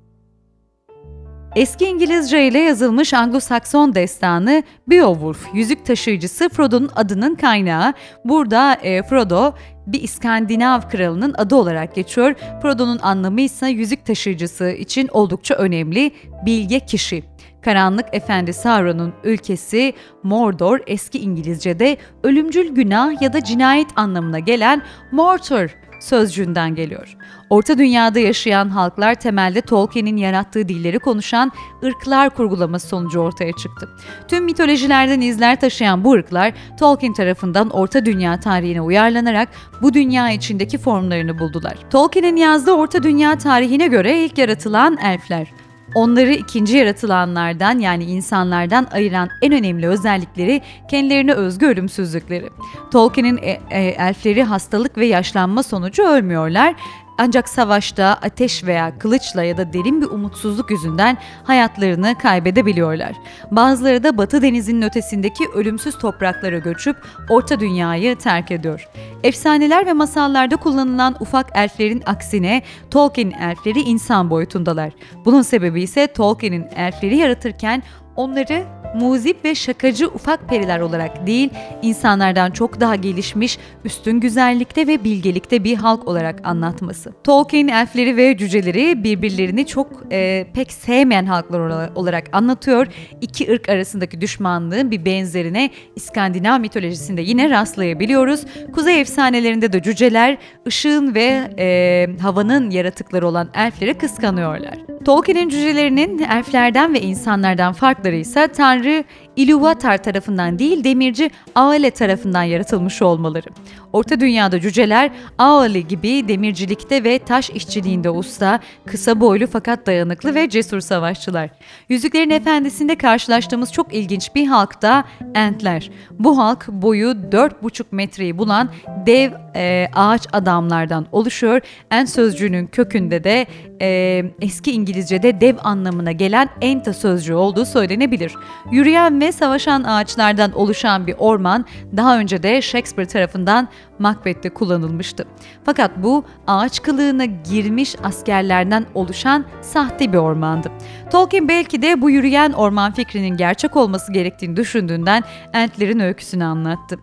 Eski 1.56 1.84
İngilizce 1.84 2.48
ile 2.48 2.58
yazılmış 2.58 3.12
Anglo-Sakson 3.12 3.94
destanı 3.94 4.62
Beowulf, 4.88 5.48
yüzük 5.54 5.86
taşıyıcısı 5.86 6.48
Frodo'nun 6.48 6.90
adının 6.96 7.34
kaynağı. 7.34 7.94
Burada 8.24 8.74
e, 8.74 9.02
Frodo 9.02 9.54
bir 9.86 10.02
İskandinav 10.02 10.80
kralının 10.80 11.34
adı 11.38 11.54
olarak 11.54 11.94
geçiyor. 11.94 12.34
Frodo'nun 12.62 12.98
anlamı 12.98 13.40
ise 13.40 13.68
yüzük 13.68 14.06
taşıyıcısı 14.06 14.70
için 14.70 15.08
oldukça 15.12 15.54
önemli, 15.54 16.10
bilge 16.46 16.80
kişi. 16.80 17.24
Karanlık 17.62 18.06
Efendi 18.12 18.52
Sauron'un 18.52 19.12
ülkesi 19.24 19.92
Mordor 20.22 20.80
eski 20.86 21.18
İngilizce'de 21.18 21.96
ölümcül 22.22 22.68
günah 22.68 23.22
ya 23.22 23.32
da 23.32 23.44
cinayet 23.44 23.88
anlamına 23.96 24.38
gelen 24.38 24.82
Mortar 25.10 25.81
sözcüğünden 26.02 26.74
geliyor. 26.74 27.16
Orta 27.50 27.78
Dünya'da 27.78 28.18
yaşayan 28.18 28.68
halklar 28.68 29.14
temelde 29.14 29.60
Tolkien'in 29.60 30.16
yarattığı 30.16 30.68
dilleri 30.68 30.98
konuşan 30.98 31.52
ırklar 31.84 32.30
kurgulaması 32.30 32.88
sonucu 32.88 33.20
ortaya 33.20 33.52
çıktı. 33.52 33.88
Tüm 34.28 34.44
mitolojilerden 34.44 35.20
izler 35.20 35.60
taşıyan 35.60 36.04
bu 36.04 36.12
ırklar 36.12 36.52
Tolkien 36.78 37.12
tarafından 37.12 37.70
Orta 37.70 38.04
Dünya 38.04 38.40
tarihine 38.40 38.80
uyarlanarak 38.80 39.48
bu 39.82 39.94
dünya 39.94 40.30
içindeki 40.30 40.78
formlarını 40.78 41.38
buldular. 41.38 41.76
Tolkien'in 41.90 42.36
yazdığı 42.36 42.72
Orta 42.72 43.02
Dünya 43.02 43.38
tarihine 43.38 43.86
göre 43.86 44.24
ilk 44.24 44.38
yaratılan 44.38 44.98
elfler. 45.04 45.61
Onları 45.94 46.32
ikinci 46.32 46.76
yaratılanlardan 46.76 47.78
yani 47.78 48.04
insanlardan 48.04 48.86
ayıran 48.92 49.28
en 49.42 49.52
önemli 49.52 49.88
özellikleri 49.88 50.62
kendilerine 50.90 51.32
özgü 51.32 51.66
ölümsüzlükleri. 51.66 52.50
Tolkien'in 52.90 53.36
e, 53.36 53.60
e, 53.70 53.82
elfleri 53.82 54.42
hastalık 54.42 54.98
ve 54.98 55.06
yaşlanma 55.06 55.62
sonucu 55.62 56.02
ölmüyorlar. 56.02 56.74
Ancak 57.18 57.48
savaşta 57.48 58.06
ateş 58.22 58.64
veya 58.64 58.98
kılıçla 58.98 59.42
ya 59.42 59.56
da 59.56 59.72
derin 59.72 60.00
bir 60.00 60.06
umutsuzluk 60.06 60.70
yüzünden 60.70 61.18
hayatlarını 61.44 62.18
kaybedebiliyorlar. 62.18 63.12
Bazıları 63.50 64.04
da 64.04 64.18
Batı 64.18 64.42
Denizi'nin 64.42 64.82
ötesindeki 64.82 65.48
ölümsüz 65.54 65.98
topraklara 65.98 66.58
göçüp 66.58 66.96
Orta 67.28 67.60
Dünya'yı 67.60 68.16
terk 68.16 68.50
ediyor. 68.50 68.88
Efsaneler 69.22 69.86
ve 69.86 69.92
masallarda 69.92 70.56
kullanılan 70.56 71.16
ufak 71.20 71.46
elflerin 71.54 72.02
aksine 72.06 72.62
Tolkien 72.90 73.30
elfleri 73.30 73.80
insan 73.80 74.30
boyutundalar. 74.30 74.92
Bunun 75.24 75.42
sebebi 75.42 75.82
ise 75.82 76.06
Tolkien'in 76.06 76.66
elfleri 76.76 77.16
yaratırken 77.16 77.82
onları 78.16 78.81
muzip 78.94 79.44
ve 79.44 79.54
şakacı 79.54 80.08
ufak 80.08 80.48
periler 80.48 80.80
olarak 80.80 81.26
değil, 81.26 81.50
insanlardan 81.82 82.50
çok 82.50 82.80
daha 82.80 82.94
gelişmiş, 82.96 83.58
üstün 83.84 84.20
güzellikte 84.20 84.86
ve 84.86 85.04
bilgelikte 85.04 85.64
bir 85.64 85.76
halk 85.76 86.08
olarak 86.08 86.40
anlatması. 86.44 87.12
Tolkien 87.24 87.68
elfleri 87.68 88.16
ve 88.16 88.36
cüceleri 88.36 89.04
birbirlerini 89.04 89.66
çok 89.66 89.88
e, 90.12 90.46
pek 90.54 90.72
sevmeyen 90.72 91.26
halklar 91.26 91.90
olarak 91.94 92.24
anlatıyor. 92.32 92.86
İki 93.20 93.52
ırk 93.52 93.68
arasındaki 93.68 94.20
düşmanlığın 94.20 94.90
bir 94.90 95.04
benzerine 95.04 95.70
İskandinav 95.96 96.60
mitolojisinde 96.60 97.22
yine 97.22 97.50
rastlayabiliyoruz. 97.50 98.44
Kuzey 98.74 99.00
efsanelerinde 99.00 99.72
de 99.72 99.82
cüceler 99.82 100.38
ışığın 100.66 101.14
ve 101.14 101.50
e, 101.58 102.06
havanın 102.22 102.70
yaratıkları 102.70 103.26
olan 103.26 103.48
elfleri 103.54 103.94
kıskanıyorlar. 103.94 104.74
Tolkien'in 105.04 105.48
cücelerinin 105.48 106.18
elflerden 106.18 106.94
ve 106.94 107.00
insanlardan 107.00 107.72
farkları 107.72 108.16
ise 108.16 108.48
Tanrı 108.48 108.81
perdu 108.82 109.04
Ilúvatar 109.36 110.02
tarafından 110.02 110.58
değil 110.58 110.84
demirci 110.84 111.30
Aale 111.54 111.90
tarafından 111.90 112.42
yaratılmış 112.42 113.02
olmaları. 113.02 113.48
Orta 113.92 114.20
Dünya'da 114.20 114.60
cüceler 114.60 115.10
Aale 115.38 115.80
gibi 115.80 116.28
demircilikte 116.28 117.04
ve 117.04 117.18
taş 117.18 117.50
işçiliğinde 117.50 118.10
usta, 118.10 118.60
kısa 118.86 119.20
boylu 119.20 119.46
fakat 119.46 119.86
dayanıklı 119.86 120.34
ve 120.34 120.48
cesur 120.48 120.80
savaşçılar. 120.80 121.50
Yüzüklerin 121.88 122.30
Efendisi'nde 122.30 122.94
karşılaştığımız 122.96 123.72
çok 123.72 123.94
ilginç 123.94 124.34
bir 124.34 124.46
halk 124.46 124.82
da 124.82 125.04
Entler. 125.34 125.90
Bu 126.18 126.38
halk 126.38 126.68
boyu 126.68 127.08
4,5 127.08 127.84
metreyi 127.90 128.38
bulan 128.38 128.70
dev 129.06 129.32
e, 129.56 129.88
ağaç 129.94 130.26
adamlardan 130.32 131.06
oluşuyor. 131.12 131.60
Ent 131.90 132.10
sözcüğünün 132.10 132.66
kökünde 132.66 133.24
de 133.24 133.46
e, 133.80 134.24
eski 134.40 134.72
İngilizce'de 134.72 135.40
dev 135.40 135.56
anlamına 135.64 136.12
gelen 136.12 136.48
enta 136.60 136.92
sözcüğü 136.92 137.34
olduğu 137.34 137.64
söylenebilir. 137.64 138.34
Yürüyen 138.72 139.12
ve 139.22 139.32
savaşan 139.32 139.82
ağaçlardan 139.84 140.52
oluşan 140.52 141.06
bir 141.06 141.14
orman 141.18 141.64
daha 141.96 142.18
önce 142.18 142.42
de 142.42 142.62
Shakespeare 142.62 143.08
tarafından 143.08 143.68
Macbeth'te 143.98 144.48
kullanılmıştı. 144.48 145.26
Fakat 145.64 145.90
bu 145.96 146.24
ağaç 146.46 146.82
kılığına 146.82 147.24
girmiş 147.24 147.96
askerlerden 148.04 148.86
oluşan 148.94 149.44
sahte 149.60 150.12
bir 150.12 150.18
ormandı. 150.18 150.72
Tolkien 151.12 151.48
belki 151.48 151.82
de 151.82 152.00
bu 152.00 152.10
yürüyen 152.10 152.52
orman 152.52 152.92
fikrinin 152.92 153.36
gerçek 153.36 153.76
olması 153.76 154.12
gerektiğini 154.12 154.56
düşündüğünden 154.56 155.22
Entlerin 155.52 156.00
öyküsünü 156.00 156.44
anlattı. 156.44 156.98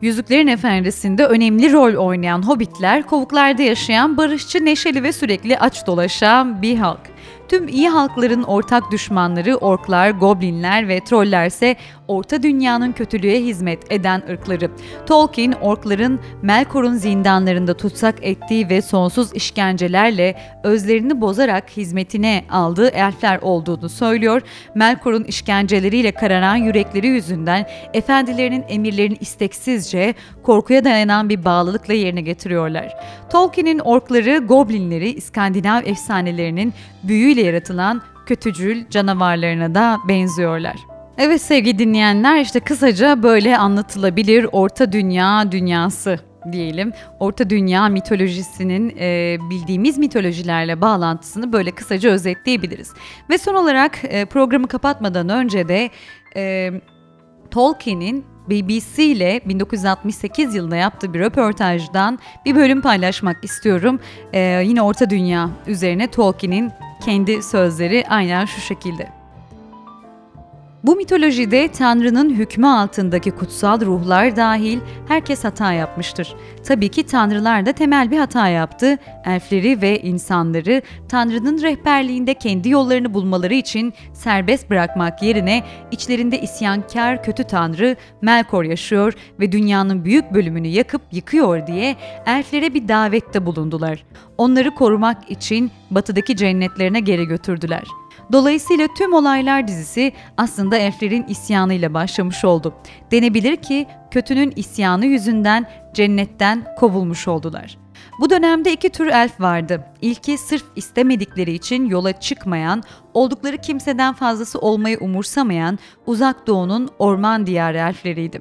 Yüzüklerin 0.00 0.46
Efendisi'nde 0.46 1.26
önemli 1.26 1.72
rol 1.72 1.94
oynayan 1.94 2.42
hobbitler, 2.42 3.02
kovuklarda 3.02 3.62
yaşayan 3.62 4.16
barışçı, 4.16 4.64
neşeli 4.64 5.02
ve 5.02 5.12
sürekli 5.12 5.58
aç 5.58 5.86
dolaşan 5.86 6.62
bir 6.62 6.76
halk. 6.76 7.15
Tüm 7.48 7.68
iyi 7.68 7.88
halkların 7.88 8.42
ortak 8.42 8.90
düşmanları 8.90 9.56
orklar, 9.56 10.10
goblinler 10.10 10.88
ve 10.88 11.00
trollerse 11.00 11.76
Orta 12.08 12.42
Dünya'nın 12.42 12.92
kötülüğe 12.92 13.40
hizmet 13.42 13.92
eden 13.92 14.22
ırkları. 14.30 14.70
Tolkien, 15.06 15.52
orkların 15.52 16.20
Melkor'un 16.42 16.94
zindanlarında 16.94 17.76
tutsak 17.76 18.14
ettiği 18.22 18.68
ve 18.68 18.82
sonsuz 18.82 19.32
işkencelerle 19.32 20.36
özlerini 20.64 21.20
bozarak 21.20 21.70
hizmetine 21.70 22.44
aldığı 22.50 22.88
elfler 22.88 23.38
olduğunu 23.42 23.88
söylüyor. 23.88 24.42
Melkor'un 24.74 25.24
işkenceleriyle 25.24 26.12
kararan 26.12 26.56
yürekleri 26.56 27.06
yüzünden 27.06 27.66
efendilerinin 27.94 28.64
emirlerini 28.68 29.16
isteksizce, 29.20 30.14
korkuya 30.42 30.84
dayanan 30.84 31.28
bir 31.28 31.44
bağlılıkla 31.44 31.94
yerine 31.94 32.20
getiriyorlar. 32.20 32.96
Tolkien'in 33.30 33.78
orkları, 33.78 34.38
goblinleri 34.38 35.08
İskandinav 35.08 35.82
efsanelerinin 35.84 36.74
büyüyle 37.02 37.42
yaratılan 37.42 38.02
kötücül 38.26 38.90
canavarlarına 38.90 39.74
da 39.74 39.98
benziyorlar. 40.08 40.95
Evet 41.18 41.42
sevgili 41.42 41.78
dinleyenler 41.78 42.40
işte 42.40 42.60
kısaca 42.60 43.22
böyle 43.22 43.58
anlatılabilir 43.58 44.46
Orta 44.52 44.92
Dünya 44.92 45.52
dünyası 45.52 46.20
diyelim. 46.52 46.92
Orta 47.20 47.50
Dünya 47.50 47.88
mitolojisinin 47.88 48.96
e, 49.00 49.38
bildiğimiz 49.50 49.98
mitolojilerle 49.98 50.80
bağlantısını 50.80 51.52
böyle 51.52 51.70
kısaca 51.70 52.10
özetleyebiliriz. 52.10 52.92
Ve 53.30 53.38
son 53.38 53.54
olarak 53.54 53.98
e, 54.02 54.24
programı 54.24 54.68
kapatmadan 54.68 55.28
önce 55.28 55.68
de 55.68 55.90
e, 56.36 56.72
Tolkien'in 57.50 58.24
BBC 58.50 59.04
ile 59.04 59.40
1968 59.44 60.54
yılında 60.54 60.76
yaptığı 60.76 61.14
bir 61.14 61.20
röportajdan 61.20 62.18
bir 62.44 62.56
bölüm 62.56 62.82
paylaşmak 62.82 63.44
istiyorum. 63.44 64.00
Ee, 64.32 64.62
yine 64.64 64.82
Orta 64.82 65.10
Dünya 65.10 65.50
üzerine 65.66 66.06
Tolkien'in 66.06 66.72
kendi 67.04 67.42
sözleri 67.42 68.04
aynen 68.08 68.44
şu 68.44 68.60
şekilde. 68.60 69.15
Bu 70.84 70.96
mitolojide 70.96 71.68
Tanrı'nın 71.68 72.30
hükmü 72.30 72.66
altındaki 72.66 73.30
kutsal 73.30 73.80
ruhlar 73.80 74.36
dahil 74.36 74.78
herkes 75.08 75.44
hata 75.44 75.72
yapmıştır. 75.72 76.34
Tabii 76.64 76.88
ki 76.88 77.06
tanrılar 77.06 77.66
da 77.66 77.72
temel 77.72 78.10
bir 78.10 78.18
hata 78.18 78.48
yaptı. 78.48 78.98
Elfleri 79.24 79.82
ve 79.82 80.00
insanları 80.00 80.82
Tanrı'nın 81.08 81.62
rehberliğinde 81.62 82.34
kendi 82.34 82.68
yollarını 82.68 83.14
bulmaları 83.14 83.54
için 83.54 83.94
serbest 84.12 84.70
bırakmak 84.70 85.22
yerine 85.22 85.64
içlerinde 85.90 86.40
isyankar 86.40 87.22
kötü 87.22 87.44
tanrı 87.44 87.96
Melkor 88.22 88.64
yaşıyor 88.64 89.12
ve 89.40 89.52
dünyanın 89.52 90.04
büyük 90.04 90.34
bölümünü 90.34 90.68
yakıp 90.68 91.02
yıkıyor 91.12 91.66
diye 91.66 91.96
elflere 92.26 92.74
bir 92.74 92.88
davette 92.88 93.46
bulundular. 93.46 94.04
Onları 94.38 94.74
korumak 94.74 95.30
için 95.30 95.70
batıdaki 95.90 96.36
cennetlerine 96.36 97.00
geri 97.00 97.24
götürdüler.'' 97.24 98.05
Dolayısıyla 98.32 98.88
tüm 98.98 99.14
olaylar 99.14 99.68
dizisi 99.68 100.12
aslında 100.36 100.76
elflerin 100.76 101.24
isyanıyla 101.28 101.94
başlamış 101.94 102.44
oldu. 102.44 102.74
Denebilir 103.10 103.56
ki 103.56 103.86
kötünün 104.10 104.52
isyanı 104.56 105.06
yüzünden 105.06 105.66
cennetten 105.94 106.74
kovulmuş 106.76 107.28
oldular. 107.28 107.78
Bu 108.20 108.30
dönemde 108.30 108.72
iki 108.72 108.90
tür 108.90 109.06
elf 109.06 109.40
vardı. 109.40 109.84
İlki 110.02 110.38
sırf 110.38 110.64
istemedikleri 110.76 111.52
için 111.52 111.86
yola 111.86 112.12
çıkmayan, 112.12 112.82
oldukları 113.14 113.58
kimseden 113.58 114.14
fazlası 114.14 114.58
olmayı 114.58 114.98
umursamayan 115.00 115.78
uzak 116.06 116.46
doğunun 116.46 116.88
orman 116.98 117.46
diyarı 117.46 117.78
elfleriydi. 117.78 118.40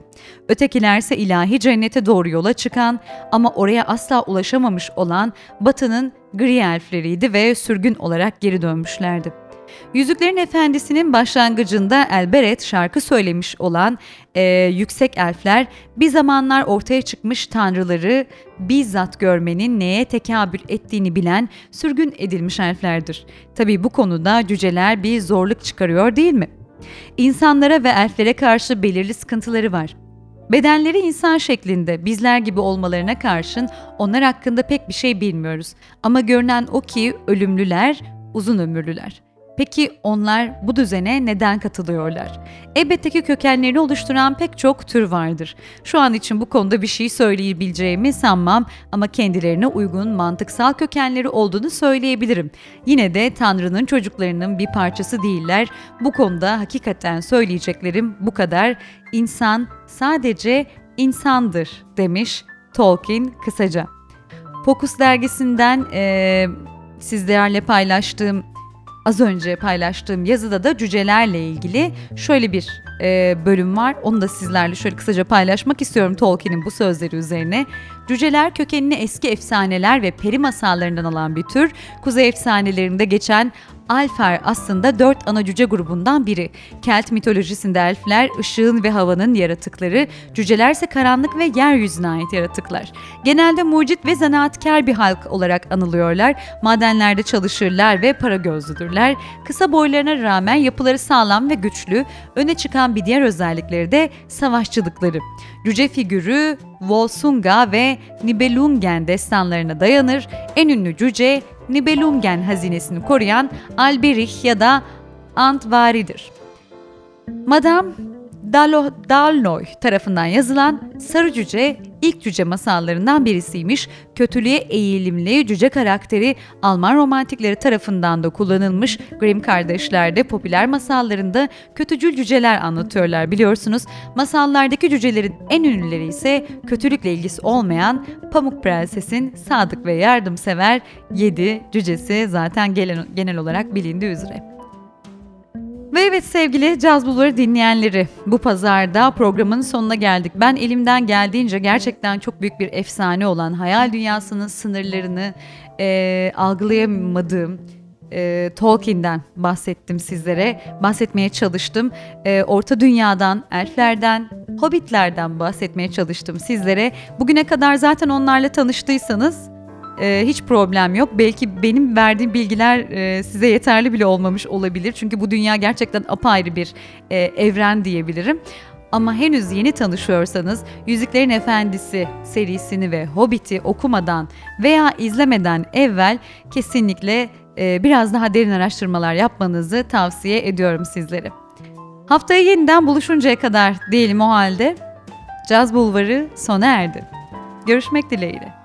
Ötekilerse 0.49 1.17
ilahi 1.17 1.59
cennete 1.59 2.05
doğru 2.05 2.29
yola 2.29 2.53
çıkan 2.53 2.99
ama 3.31 3.49
oraya 3.49 3.83
asla 3.83 4.21
ulaşamamış 4.21 4.91
olan 4.95 5.33
batının 5.61 6.13
gri 6.33 6.57
elfleriydi 6.57 7.33
ve 7.33 7.55
sürgün 7.55 7.95
olarak 7.95 8.41
geri 8.41 8.61
dönmüşlerdi. 8.61 9.44
Yüzüklerin 9.93 10.37
Efendisi'nin 10.37 11.13
başlangıcında 11.13 12.07
Elberet 12.11 12.63
şarkı 12.63 13.01
söylemiş 13.01 13.55
olan 13.59 13.97
e, 14.35 14.41
yüksek 14.73 15.17
elfler 15.17 15.67
bir 15.97 16.09
zamanlar 16.09 16.63
ortaya 16.63 17.01
çıkmış 17.01 17.47
tanrıları 17.47 18.25
bizzat 18.59 19.19
görmenin 19.19 19.79
neye 19.79 20.05
tekabül 20.05 20.59
ettiğini 20.67 21.15
bilen 21.15 21.49
sürgün 21.71 22.13
edilmiş 22.17 22.59
elflerdir. 22.59 23.25
Tabi 23.55 23.83
bu 23.83 23.89
konuda 23.89 24.47
cüceler 24.47 25.03
bir 25.03 25.21
zorluk 25.21 25.63
çıkarıyor 25.63 26.15
değil 26.15 26.33
mi? 26.33 26.47
İnsanlara 27.17 27.83
ve 27.83 27.89
elflere 27.89 28.33
karşı 28.33 28.83
belirli 28.83 29.13
sıkıntıları 29.13 29.71
var. 29.71 29.95
Bedenleri 30.51 30.99
insan 30.99 31.37
şeklinde 31.37 32.05
bizler 32.05 32.39
gibi 32.39 32.59
olmalarına 32.59 33.19
karşın 33.19 33.69
onlar 33.97 34.23
hakkında 34.23 34.61
pek 34.67 34.89
bir 34.89 34.93
şey 34.93 35.21
bilmiyoruz. 35.21 35.73
Ama 36.03 36.21
görünen 36.21 36.67
o 36.71 36.81
ki 36.81 37.15
ölümlüler, 37.27 38.01
uzun 38.33 38.57
ömürlüler. 38.57 39.21
Peki 39.57 39.91
onlar 40.03 40.67
bu 40.67 40.75
düzene 40.75 41.25
neden 41.25 41.59
katılıyorlar? 41.59 42.39
Elbette 42.75 43.09
ki 43.09 43.21
kökenlerini 43.21 43.79
oluşturan 43.79 44.37
pek 44.37 44.57
çok 44.57 44.87
tür 44.87 45.03
vardır. 45.03 45.55
Şu 45.83 45.99
an 45.99 46.13
için 46.13 46.41
bu 46.41 46.45
konuda 46.45 46.81
bir 46.81 46.87
şey 46.87 47.09
söyleyebileceğimi 47.09 48.13
sanmam 48.13 48.65
ama 48.91 49.07
kendilerine 49.07 49.67
uygun 49.67 50.09
mantıksal 50.09 50.73
kökenleri 50.73 51.29
olduğunu 51.29 51.69
söyleyebilirim. 51.69 52.51
Yine 52.85 53.13
de 53.13 53.33
Tanrı'nın 53.33 53.85
çocuklarının 53.85 54.59
bir 54.59 54.67
parçası 54.73 55.23
değiller. 55.23 55.67
Bu 56.01 56.11
konuda 56.11 56.59
hakikaten 56.59 57.19
söyleyeceklerim 57.19 58.15
bu 58.19 58.33
kadar. 58.33 58.75
İnsan 59.11 59.67
sadece 59.87 60.65
insandır 60.97 61.69
demiş 61.97 62.45
Tolkien 62.73 63.31
kısaca. 63.45 63.87
Pokus 64.65 64.99
dergisinden 64.99 65.85
e, 65.93 66.45
sizlerle 66.99 67.61
paylaştığım 67.61 68.54
az 69.05 69.21
önce 69.21 69.55
paylaştığım 69.55 70.25
yazıda 70.25 70.63
da 70.63 70.77
cücelerle 70.77 71.47
ilgili 71.47 71.91
şöyle 72.15 72.51
bir 72.51 72.67
e, 73.01 73.37
bölüm 73.45 73.77
var. 73.77 73.95
Onu 74.03 74.21
da 74.21 74.27
sizlerle 74.27 74.75
şöyle 74.75 74.95
kısaca 74.95 75.23
paylaşmak 75.23 75.81
istiyorum 75.81 76.13
Tolkien'in 76.15 76.65
bu 76.65 76.71
sözleri 76.71 77.15
üzerine. 77.15 77.65
Cüceler 78.07 78.53
kökenini 78.53 78.93
eski 78.93 79.29
efsaneler 79.29 80.01
ve 80.01 80.11
peri 80.11 80.39
masallarından 80.39 81.03
alan 81.03 81.35
bir 81.35 81.43
tür. 81.43 81.71
Kuzey 82.01 82.27
efsanelerinde 82.27 83.05
geçen 83.05 83.51
Alfer 83.89 84.41
aslında 84.43 84.99
dört 84.99 85.27
ana 85.27 85.45
cüce 85.45 85.65
grubundan 85.65 86.25
biri. 86.25 86.49
Kelt 86.81 87.11
mitolojisinde 87.11 87.79
elfler 87.79 88.29
ışığın 88.39 88.83
ve 88.83 88.91
havanın 88.91 89.33
yaratıkları, 89.33 90.07
cüceler 90.33 90.71
ise 90.71 90.85
karanlık 90.85 91.37
ve 91.37 91.51
yeryüzüne 91.55 92.07
ait 92.07 92.33
yaratıklar. 92.33 92.91
Genelde 93.23 93.63
mucit 93.63 94.05
ve 94.05 94.15
zanaatkar 94.15 94.87
bir 94.87 94.93
halk 94.93 95.31
olarak 95.31 95.71
anılıyorlar. 95.71 96.35
Madenlerde 96.63 97.23
çalışırlar 97.23 98.01
ve 98.01 98.13
para 98.13 98.35
gözlüdürler. 98.35 99.15
Kısa 99.45 99.71
boylarına 99.71 100.21
rağmen 100.21 100.55
yapıları 100.55 100.99
sağlam 100.99 101.49
ve 101.49 101.53
güçlü. 101.53 102.05
Öne 102.35 102.55
çıkan 102.55 102.95
bir 102.95 103.05
diğer 103.05 103.21
özellikleri 103.21 103.91
de 103.91 104.09
savaşçılıkları. 104.27 105.19
Cüce 105.65 105.87
figürü 105.87 106.57
Volsunga 106.81 107.71
ve 107.71 107.97
Nibelungen 108.23 109.07
destanlarına 109.07 109.79
dayanır. 109.79 110.27
En 110.55 110.69
ünlü 110.69 110.97
cüce 110.97 111.41
Nibelungen 111.69 112.41
hazinesini 112.41 113.01
koruyan 113.05 113.49
Alberich 113.77 114.45
ya 114.45 114.59
da 114.59 114.81
Antvari'dir. 115.35 116.31
Madame 117.45 117.91
Dalo, 118.55 118.89
Dalnoy 119.09 119.65
tarafından 119.81 120.25
yazılan 120.25 120.93
Sarı 120.99 121.33
Cüce 121.33 121.77
ilk 122.01 122.21
cüce 122.21 122.43
masallarından 122.43 123.25
birisiymiş. 123.25 123.89
Kötülüğe 124.15 124.57
eğilimli 124.57 125.47
cüce 125.47 125.69
karakteri 125.69 126.35
Alman 126.61 126.95
romantikleri 126.95 127.55
tarafından 127.55 128.23
da 128.23 128.29
kullanılmış. 128.29 128.99
Grimm 129.19 129.39
kardeşler 129.39 130.15
de 130.15 130.23
popüler 130.23 130.67
masallarında 130.67 131.49
kötücül 131.75 132.15
cüceler 132.15 132.61
anlatıyorlar 132.61 133.31
biliyorsunuz. 133.31 133.85
Masallardaki 134.15 134.89
cücelerin 134.89 135.35
en 135.49 135.63
ünlüleri 135.63 136.07
ise 136.07 136.47
kötülükle 136.67 137.13
ilgisi 137.13 137.41
olmayan 137.41 138.05
Pamuk 138.31 138.63
Prenses'in 138.63 139.35
sadık 139.35 139.85
ve 139.85 139.93
yardımsever 139.93 140.81
7 141.13 141.61
cücesi 141.71 142.27
zaten 142.29 142.73
genel, 142.73 143.05
genel 143.15 143.37
olarak 143.37 143.75
bilindiği 143.75 144.11
üzere. 144.11 144.54
Ve 145.95 146.01
evet 146.01 146.23
sevgili 146.23 146.79
Caz 146.79 147.05
Bulvarı 147.05 147.37
dinleyenleri 147.37 148.07
bu 148.25 148.37
pazarda 148.37 149.11
programın 149.11 149.61
sonuna 149.61 149.95
geldik. 149.95 150.31
Ben 150.35 150.55
elimden 150.55 151.07
geldiğince 151.07 151.59
gerçekten 151.59 152.19
çok 152.19 152.41
büyük 152.41 152.59
bir 152.59 152.69
efsane 152.73 153.27
olan 153.27 153.53
hayal 153.53 153.93
dünyasının 153.93 154.47
sınırlarını 154.47 155.33
e, 155.79 156.31
algılayamadığım 156.35 157.59
e, 158.11 158.51
Tolkien'den 158.55 159.21
bahsettim 159.35 159.99
sizlere. 159.99 160.61
Bahsetmeye 160.83 161.29
çalıştım. 161.29 161.91
E, 162.25 162.43
Orta 162.43 162.79
Dünya'dan, 162.79 163.43
elflerden, 163.51 164.29
hobbitlerden 164.59 165.39
bahsetmeye 165.39 165.91
çalıştım 165.91 166.39
sizlere. 166.39 166.91
Bugüne 167.19 167.43
kadar 167.43 167.75
zaten 167.75 168.09
onlarla 168.09 168.49
tanıştıysanız 168.49 169.54
e, 170.01 170.23
hiç 170.25 170.43
problem 170.43 170.95
yok. 170.95 171.09
Belki 171.13 171.63
benim 171.63 171.95
verdiğim 171.95 172.33
bilgiler 172.33 172.79
e, 172.79 173.23
size 173.23 173.47
yeterli 173.47 173.93
bile 173.93 174.05
olmamış 174.05 174.47
olabilir. 174.47 174.91
Çünkü 174.91 175.19
bu 175.19 175.31
dünya 175.31 175.55
gerçekten 175.55 176.05
apayrı 176.07 176.55
bir 176.55 176.73
e, 177.11 177.17
evren 177.17 177.85
diyebilirim. 177.85 178.39
Ama 178.91 179.13
henüz 179.13 179.51
yeni 179.51 179.71
tanışıyorsanız 179.71 180.63
Yüzüklerin 180.87 181.29
Efendisi 181.29 182.07
serisini 182.23 182.91
ve 182.91 183.05
Hobbit'i 183.05 183.61
okumadan 183.61 184.29
veya 184.63 184.93
izlemeden 184.97 185.65
evvel 185.73 186.17
kesinlikle 186.51 187.29
e, 187.57 187.83
biraz 187.83 188.13
daha 188.13 188.33
derin 188.33 188.51
araştırmalar 188.51 189.13
yapmanızı 189.13 189.85
tavsiye 189.89 190.47
ediyorum 190.47 190.85
sizlere. 190.85 191.31
Haftaya 192.09 192.41
yeniden 192.41 192.87
buluşuncaya 192.87 193.35
kadar 193.35 193.75
diyelim 193.91 194.21
o 194.21 194.29
halde. 194.29 194.75
Caz 195.49 195.73
Bulvarı 195.73 196.27
sona 196.35 196.65
erdi. 196.65 197.05
Görüşmek 197.67 198.09
dileğiyle. 198.11 198.64